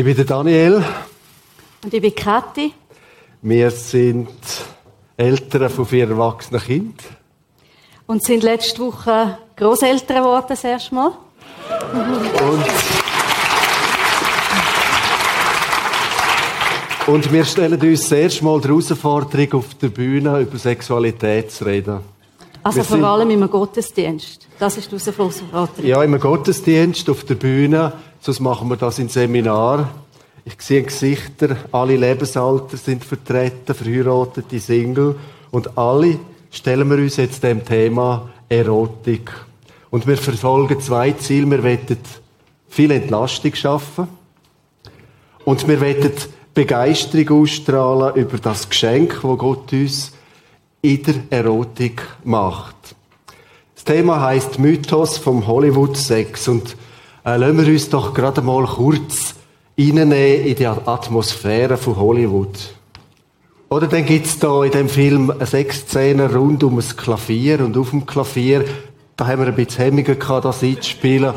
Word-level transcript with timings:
Ich 0.00 0.06
bin 0.06 0.16
der 0.16 0.24
Daniel. 0.24 0.82
Und 1.84 1.92
ich 1.92 2.00
bin 2.00 2.14
Kathi. 2.14 2.72
Wir 3.42 3.70
sind 3.70 4.30
Eltern 5.14 5.68
von 5.68 5.84
vier 5.84 6.08
erwachsenen 6.08 6.62
Kindern. 6.62 6.94
Und 8.06 8.24
sind 8.24 8.42
letzte 8.42 8.80
Woche 8.80 9.36
Großeltern 9.56 10.16
geworden, 10.16 10.46
das 10.48 10.64
erste 10.64 10.94
Mal. 10.94 11.12
Und, 17.06 17.14
und 17.14 17.30
wir 17.30 17.44
stellen 17.44 17.78
uns 17.78 18.00
das 18.00 18.12
erste 18.12 18.42
Mal 18.42 18.58
die 18.58 18.68
Herausforderung, 18.68 19.52
auf 19.52 19.74
der 19.74 19.88
Bühne 19.88 20.40
über 20.40 20.56
Sexualität 20.56 21.52
zu 21.52 21.66
reden. 21.66 22.00
Also 22.62 22.78
Wir 22.78 22.84
vor 22.84 23.04
allem 23.04 23.30
im 23.30 23.50
Gottesdienst. 23.50 24.46
Das 24.58 24.78
ist 24.78 24.90
die 24.90 24.98
Herausforderung. 24.98 25.68
Ja, 25.84 26.02
im 26.02 26.18
Gottesdienst, 26.18 27.10
auf 27.10 27.24
der 27.24 27.34
Bühne, 27.34 27.92
sonst 28.20 28.40
machen 28.40 28.68
wir 28.68 28.76
das 28.76 28.98
in 28.98 29.08
Seminar. 29.08 29.88
Ich 30.44 30.60
sehe 30.60 30.82
Gesichter, 30.82 31.56
alle 31.72 31.96
Lebensalter 31.96 32.76
sind 32.76 33.04
vertreten, 33.04 33.74
verheiratete 33.74 34.58
Single 34.58 35.16
und 35.50 35.76
alle 35.76 36.18
stellen 36.50 36.88
wir 36.90 36.98
uns 36.98 37.16
jetzt 37.16 37.42
dem 37.42 37.64
Thema 37.64 38.30
Erotik. 38.48 39.30
Und 39.90 40.06
wir 40.06 40.16
verfolgen 40.16 40.80
zwei 40.80 41.12
Ziele. 41.12 41.50
Wir 41.50 41.62
wollen 41.62 41.98
viel 42.68 42.90
Entlastung 42.92 43.54
schaffen 43.54 44.08
und 45.44 45.66
wir 45.66 45.80
wollen 45.80 46.12
Begeisterung 46.54 47.42
ausstrahlen 47.42 48.14
über 48.16 48.38
das 48.38 48.68
Geschenk, 48.68 49.20
das 49.22 49.38
Gott 49.38 49.72
uns 49.72 50.12
in 50.82 51.02
der 51.02 51.14
Erotik 51.30 52.02
macht. 52.24 52.76
Das 53.74 53.84
Thema 53.84 54.20
heißt 54.20 54.58
Mythos 54.58 55.18
vom 55.18 55.46
Hollywood 55.46 55.96
Sex 55.96 56.48
und 56.48 56.76
äh, 57.24 57.36
lassen 57.36 57.64
wir 57.64 57.72
uns 57.72 57.88
doch 57.88 58.14
gerade 58.14 58.42
mal 58.42 58.64
kurz 58.64 59.34
reinnehmen 59.78 60.12
in 60.12 60.54
die 60.54 60.66
Atmosphäre 60.66 61.76
von 61.76 61.96
Hollywood. 61.96 62.74
Oder 63.68 63.86
dann 63.86 64.04
gibt's 64.04 64.38
da 64.38 64.64
in 64.64 64.72
dem 64.72 64.88
Film 64.88 65.30
eine 65.30 65.46
Sexszene 65.46 66.34
rund 66.34 66.64
um 66.64 66.78
ein 66.78 66.96
Klavier 66.96 67.60
und 67.60 67.76
auf 67.76 67.90
dem 67.90 68.04
Klavier, 68.04 68.64
da 69.16 69.26
haben 69.26 69.40
wir 69.40 69.48
ein 69.48 69.54
bisschen 69.54 69.84
Hemmungen 69.84 70.18
gehabt, 70.18 70.44
das 70.44 70.62
einzuspielen. 70.62 71.32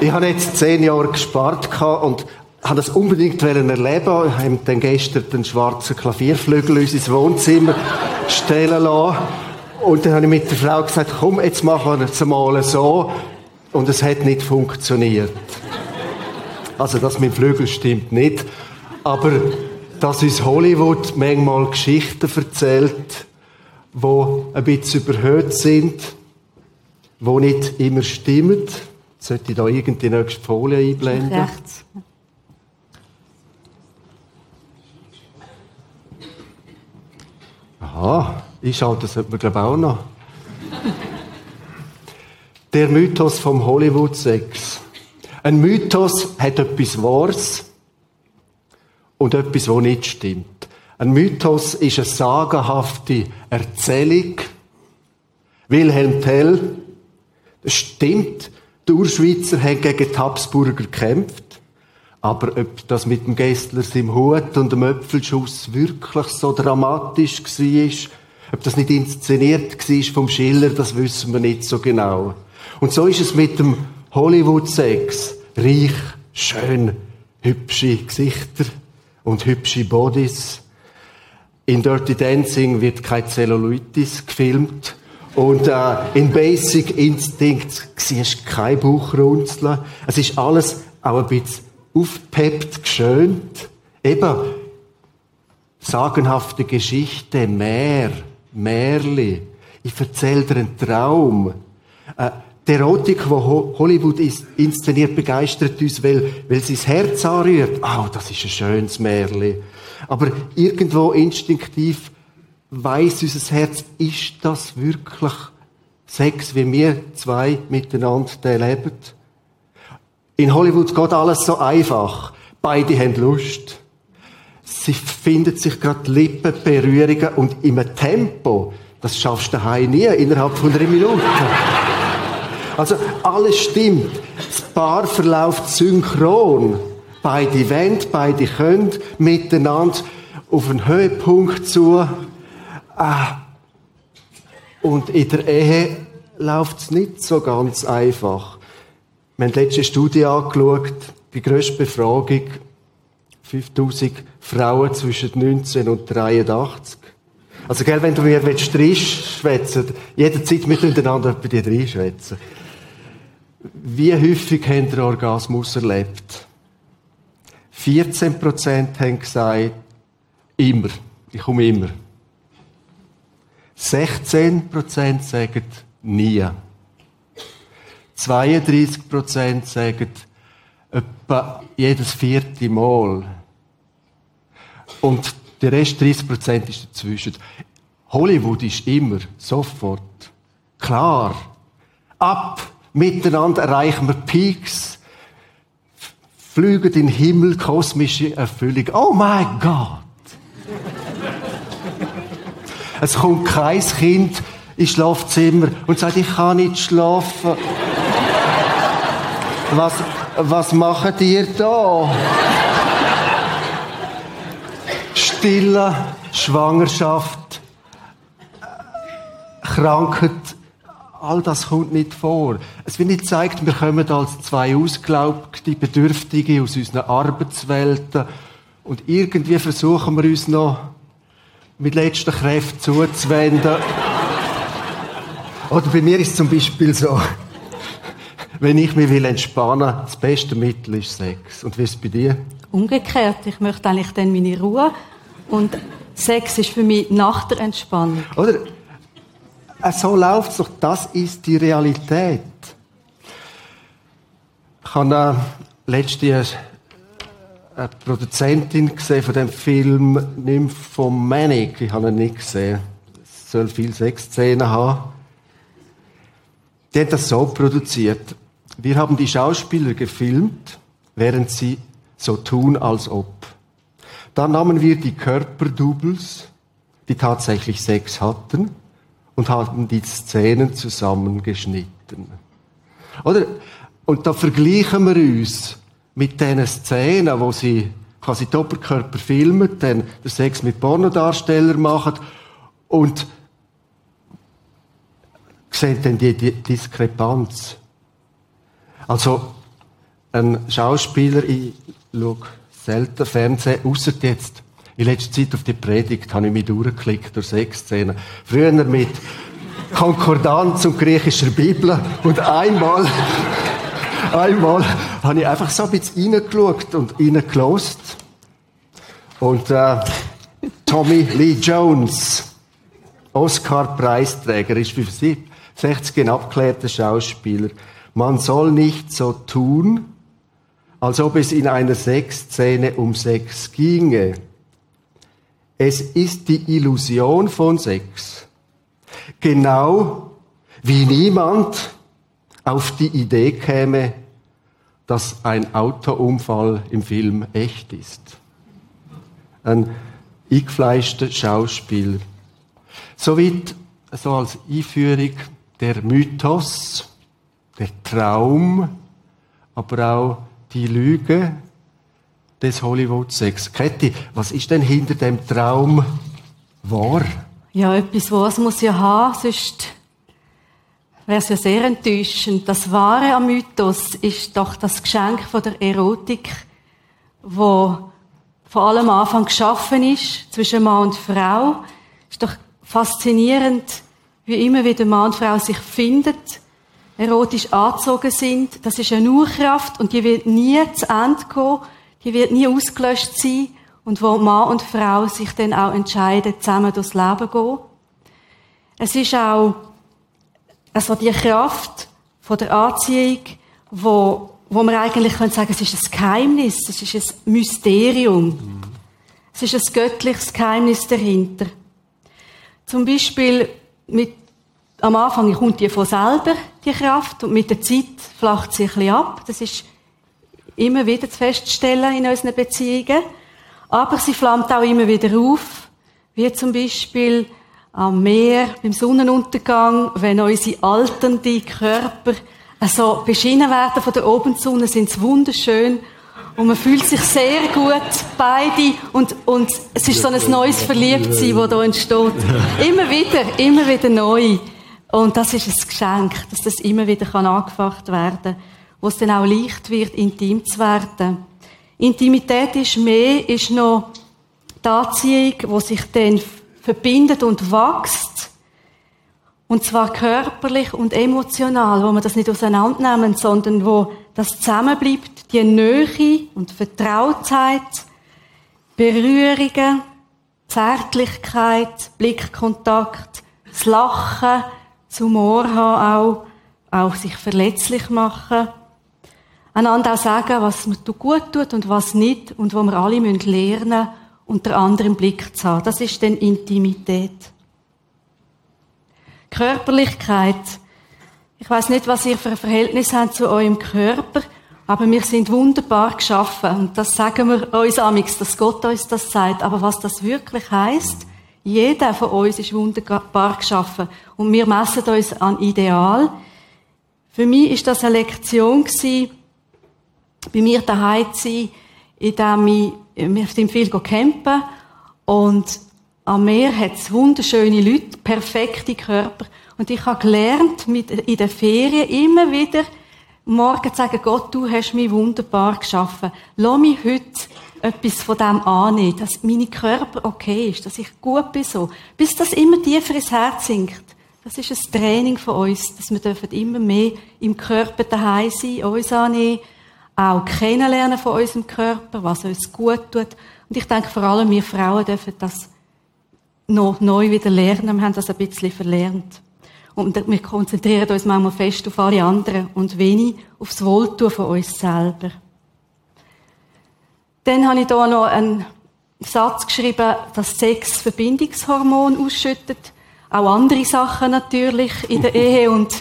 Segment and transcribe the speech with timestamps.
[0.00, 2.26] Ich habe jetzt zehn Jahre gespart gehabt und
[2.64, 3.78] habe das unbedingt erleben.
[3.78, 7.74] Ich habe dann gestern den schwarzen Klavierflügel in unser Wohnzimmer
[8.28, 9.18] stellen lassen.
[9.82, 13.10] Und dann habe ich mit der Frau gesagt, komm, jetzt machen wir es mal so.
[13.72, 15.30] Und es hat nicht funktioniert.
[16.78, 18.44] Also das mit dem Flügel stimmt nicht.
[19.04, 19.32] Aber
[20.00, 23.26] dass uns Hollywood manchmal Geschichten erzählt,
[23.92, 26.00] die ein bisschen überhöht sind,
[27.20, 28.62] die nicht immer stimmen.
[29.18, 31.32] Sollte ich da irgendwie die nächste Folie einblenden?
[31.32, 31.84] Rechts.
[37.80, 39.98] Aha, einschauen, das sollte man glaube ich auch noch.
[42.72, 44.80] Der Mythos vom Hollywood-Sex.
[45.42, 47.64] Ein Mythos hat etwas Wahres
[49.18, 50.68] und etwas, was nicht stimmt.
[50.96, 54.36] Ein Mythos ist eine sagenhafte Erzählung.
[55.66, 56.76] Wilhelm Tell,
[57.64, 58.52] das stimmt,
[58.86, 61.60] die Urschweizer haben gegen die Habsburger gekämpft.
[62.20, 68.12] Aber ob das mit dem Gessler im Hut und dem Äpfelschuss wirklich so dramatisch war,
[68.52, 72.36] ob das nicht inszeniert war vom Schiller, das wissen wir nicht so genau.
[72.80, 73.76] Und so ist es mit dem
[74.12, 75.34] Hollywood-Sex.
[75.56, 75.92] Reich,
[76.32, 76.96] schön,
[77.42, 78.64] hübsche Gesichter
[79.24, 80.62] und hübsche Bodies.
[81.66, 84.96] In Dirty Dancing wird kein Cellulitis gefilmt.
[85.36, 89.78] Und äh, in Basic Instinct siehst du kein Bauchrunzeln.
[90.06, 93.68] Es ist alles auch ein bisschen aufgepeppt, geschönt.
[94.02, 94.36] Eben,
[95.78, 98.10] sagenhafte Geschichte, Meer,
[98.52, 99.42] Märli.
[99.82, 101.54] Ich erzähle dir einen Traum.
[102.16, 102.30] Äh,
[102.70, 104.20] die Erotik, die Ho- Hollywood
[104.56, 107.82] inszeniert, begeistert uns, weil, weil sie das Herz anrührt.
[107.82, 109.56] Ah, das ist ein schönes Märli.
[110.06, 112.12] Aber irgendwo instinktiv
[112.70, 115.32] weiss unser Herz, ist das wirklich
[116.06, 118.92] Sex, wie wir zwei miteinander leben?
[120.36, 122.32] In Hollywood geht alles so einfach.
[122.62, 123.80] Beide haben Lust.
[124.62, 130.56] Sie finden sich gerade Lippen, Berührungen und im Tempo, das schaffst du daheim nie, innerhalb
[130.56, 131.20] von drei Minuten.
[132.76, 134.10] Also, alles stimmt.
[134.36, 136.78] Das Paar verläuft synchron.
[137.22, 139.98] Beide wollen, beide können miteinander
[140.50, 142.06] auf einen Höhepunkt zu.
[142.96, 143.38] Ah.
[144.82, 145.96] Und in der Ehe
[146.38, 148.58] läuft es nicht so ganz einfach.
[149.36, 150.94] Wir haben die letzte Studie angeschaut,
[151.34, 152.44] die grösste Befragung,
[153.42, 156.98] 5000 Frauen zwischen 19 und 83.
[157.68, 162.38] Also, gell, wenn du mir willst, schwätzen, jederzeit miteinander bei dir reinschwätzen.
[163.62, 166.46] Wie häufig habt ihr Orgasmus erlebt?
[167.76, 169.72] 14% haben gesagt,
[170.56, 170.88] immer.
[171.32, 171.90] Ich komme immer.
[173.78, 175.64] 16% sagen,
[176.02, 176.46] nie.
[178.16, 180.10] 32% sagen,
[180.90, 183.24] etwa jedes vierte Mal.
[185.00, 187.34] Und der Rest, 30% ist dazwischen.
[188.08, 190.32] Hollywood ist immer, sofort,
[190.78, 191.34] klar.
[192.18, 194.98] Ab, miteinander erreichen wir Peaks,
[196.36, 198.86] fliegen in den Himmel, kosmische Erfüllung.
[198.92, 200.00] Oh mein Gott!
[203.00, 204.42] Es kommt kein Kind
[204.76, 207.56] ins Schlafzimmer und sagt, ich kann nicht schlafen.
[209.72, 209.94] Was,
[210.36, 212.10] was macht ihr da?
[215.14, 215.94] Stille
[216.32, 217.60] Schwangerschaft,
[219.62, 220.30] Krankheit
[221.20, 222.58] all das kommt nicht vor.
[222.84, 228.24] Es wird nicht gezeigt, wir kommen als zwei ausgelaugte Bedürftige aus unseren Arbeitswelten
[228.84, 230.78] und irgendwie versuchen wir uns noch
[231.78, 233.76] mit letzter Kraft zuzuwenden.
[235.68, 237.20] Oder bei mir ist es zum Beispiel so,
[238.58, 241.64] wenn ich mich will entspannen, das beste Mittel ist Sex.
[241.64, 242.36] Und wie ist es bei dir?
[242.72, 244.90] Umgekehrt, ich möchte eigentlich dann meine Ruhe
[245.48, 245.76] und
[246.14, 248.24] Sex ist für mich nach der Entspannung.
[248.36, 248.58] Oder?
[249.82, 250.70] Äh, so läuft es doch.
[250.80, 252.40] Das ist die Realität.
[254.84, 255.36] Ich habe
[255.86, 256.54] äh, letztens
[257.76, 261.80] eine Produzentin gesehen von dem Film Nymphomanic.
[261.80, 262.80] Ich habe ihn nicht gesehen.
[263.22, 265.12] Es soll viel Sexszenen haben.
[266.92, 268.34] Die hat das so produziert.
[268.76, 270.78] Wir haben die Schauspieler gefilmt,
[271.14, 271.78] während sie
[272.16, 273.32] so tun, als ob.
[274.34, 276.48] Dann nahmen wir die Körperdoubles,
[277.08, 278.70] die tatsächlich Sex hatten,
[279.34, 282.26] und haben die Szenen zusammengeschnitten.
[283.24, 283.46] Oder?
[284.04, 285.78] Und da vergleichen wir uns
[286.14, 287.90] mit diesen Szenen, wo sie
[288.20, 292.14] quasi den Oberkörper filmen, dann den Sex mit Pornodarstellern machen
[292.88, 293.26] und
[295.70, 297.76] sehen dann die, die Diskrepanz.
[299.06, 299.54] Also,
[300.32, 301.72] ein Schauspieler, ich
[302.12, 302.36] schaue
[302.70, 304.62] selten Fernsehen, außer jetzt.
[305.00, 308.16] In letzter Zeit auf die Predigt habe ich mich durchgeklickt durch sechs Szenen.
[308.44, 309.08] Früher mit
[309.94, 313.08] Konkordanz und griechischer Bibel und einmal,
[314.30, 314.84] einmal
[315.22, 317.98] habe ich einfach so ein bisschen reingeschaut und reingelost.
[319.38, 320.00] Und äh,
[320.84, 322.52] Tommy Lee Jones,
[323.32, 325.44] Oscar-Preisträger, ist für sie
[325.76, 327.70] 60 ein abgeklärter Schauspieler.
[328.12, 330.12] Man soll nicht so tun,
[331.00, 334.34] als ob es in einer Sexszene um Sex ginge.
[335.82, 338.46] Es ist die Illusion von Sex.
[339.40, 340.32] Genau
[340.82, 341.94] wie niemand
[342.64, 344.12] auf die Idee käme,
[345.06, 348.20] dass ein Autounfall im Film echt ist.
[349.64, 349.88] Ein
[350.52, 352.18] eingefleischter Schauspieler.
[353.16, 353.74] Soweit
[354.12, 355.32] so als Einführung
[355.80, 357.08] der Mythos,
[357.78, 358.86] der Traum,
[359.74, 360.38] aber auch
[360.74, 361.54] die Lüge
[362.62, 363.72] des Hollywood-Sex.
[363.72, 366.04] Ketty, was ist denn hinter dem Traum
[366.82, 367.24] wahr?
[367.72, 369.88] Ja, etwas was muss ja haben, sonst
[371.26, 372.68] wäre es ja sehr enttäuschend.
[372.68, 376.50] Das Wahre am Mythos ist doch das Geschenk von der Erotik,
[377.42, 378.10] wo
[378.68, 381.76] vor allem am Anfang geschaffen ist, zwischen Mann und Frau.
[382.28, 382.52] Ist doch
[382.82, 383.84] faszinierend,
[384.44, 386.34] wie immer wieder Mann und Frau sich finden,
[387.16, 388.84] erotisch angezogen sind.
[388.84, 391.78] Das ist eine Urkraft und die wird nie zu Ende gehen,
[392.24, 393.68] die wird nie ausgelöscht sein
[394.04, 397.78] und wo Mann und Frau sich dann auch entscheiden, zusammen durchs Leben zu gehen.
[398.98, 399.74] Es ist auch
[400.92, 402.08] also die Kraft
[402.40, 403.38] von der Anziehung,
[403.90, 408.46] wo, wo man eigentlich können sagen, es ist ein Geheimnis, es ist ein Mysterium.
[408.46, 408.80] Mhm.
[409.52, 411.66] Es ist ein göttliches Geheimnis dahinter.
[412.86, 413.68] Zum Beispiel
[414.06, 414.34] mit
[415.00, 418.04] am Anfang kommt die von selber, die Kraft, und mit der Zeit
[418.38, 419.42] flacht sie ein bisschen ab.
[419.46, 419.84] Das ist
[420.80, 423.22] immer wieder zu feststellen in unseren Beziehungen.
[423.88, 425.88] Aber sie flammt auch immer wieder auf,
[426.34, 427.46] wie zum Beispiel
[427.92, 432.34] am Meer, beim Sonnenuntergang, wenn unsere alternden Körper
[432.78, 436.00] also beschienen werden von der Abendsonne, sind sie wunderschön
[436.56, 438.02] und man fühlt sich sehr gut,
[438.38, 442.32] beide, und, und es ist so ein neues Verliebtsein, das hier entsteht.
[442.86, 444.58] Immer wieder, immer wieder neu.
[445.12, 448.56] Und das ist ein Geschenk, dass das immer wieder angefacht werden kann,
[449.00, 451.38] wo es dann auch leicht wird, intim zu werden.
[451.98, 454.10] Intimität ist mehr, ist noch
[454.82, 456.40] die Anziehung, die sich dann
[456.80, 458.50] verbindet und wächst.
[459.68, 465.62] Und zwar körperlich und emotional, wo man das nicht auseinandernehmen, sondern wo das zusammenbleibt, die
[465.62, 467.82] Nähe und Vertrautheit,
[468.96, 470.02] Berührungen,
[470.66, 474.64] Zärtlichkeit, Blickkontakt, das Lachen,
[475.08, 476.44] zum Ohr haben
[476.90, 478.68] auch, auch sich verletzlich machen,
[479.74, 483.88] einander auch sagen, was mir gut tut und was nicht und wo wir alle lernen
[483.88, 484.08] müssen,
[484.46, 485.84] unter anderem Blick zu haben.
[485.84, 487.52] Das ist dann Intimität.
[489.50, 490.56] Körperlichkeit.
[491.58, 494.42] Ich weiß nicht, was ihr für ein Verhältnis habt zu eurem Körper,
[494.86, 499.30] aber wir sind wunderbar geschaffen und das sagen wir uns amix, dass Gott uns das
[499.30, 499.62] sagt.
[499.62, 501.26] Aber was das wirklich heißt,
[501.62, 504.08] jeder von uns ist wunderbar geschaffen.
[504.36, 506.32] Und wir messen uns an Ideal.
[507.28, 509.30] Für mich ist das eine Lektion gewesen,
[510.52, 511.68] bei mir daheim sein,
[512.18, 514.62] in dem ich, wir sind viel campen
[515.24, 515.80] und
[516.24, 519.46] am Meer hat es wunderschöne Leute, perfekte Körper.
[519.78, 522.84] Und ich habe gelernt, mit, in der Ferien immer wieder
[523.44, 526.30] morgen zu sagen, Gott, du hast mich wunderbar geschaffen.
[526.56, 527.24] Lass mich heute
[527.82, 531.90] etwas von dem annehmen, dass meine Körper okay ist, dass ich gut bin so.
[532.16, 534.04] Bis das immer tiefer ins Herz sinkt.
[534.44, 538.84] Das ist ein Training von uns, dass wir dürfen immer mehr im Körper daheim sein,
[538.84, 539.60] uns annehmen,
[540.20, 543.28] auch kennenlernen von unserem Körper, was uns gut tut.
[543.68, 545.70] Und ich denke, vor allem wir Frauen dürfen das
[546.66, 547.96] noch neu wieder lernen.
[547.96, 549.40] Wir haben das ein bisschen verlernt.
[549.94, 554.78] Und wir konzentrieren uns manchmal fest auf alle anderen und wenig aufs Wohltun von uns
[554.78, 555.30] selber.
[557.44, 558.66] Dann habe ich hier noch einen
[559.20, 562.92] Satz geschrieben, dass Sex Verbindungshormon ausschüttet.
[563.30, 565.94] Auch andere Sachen natürlich in der Ehe und,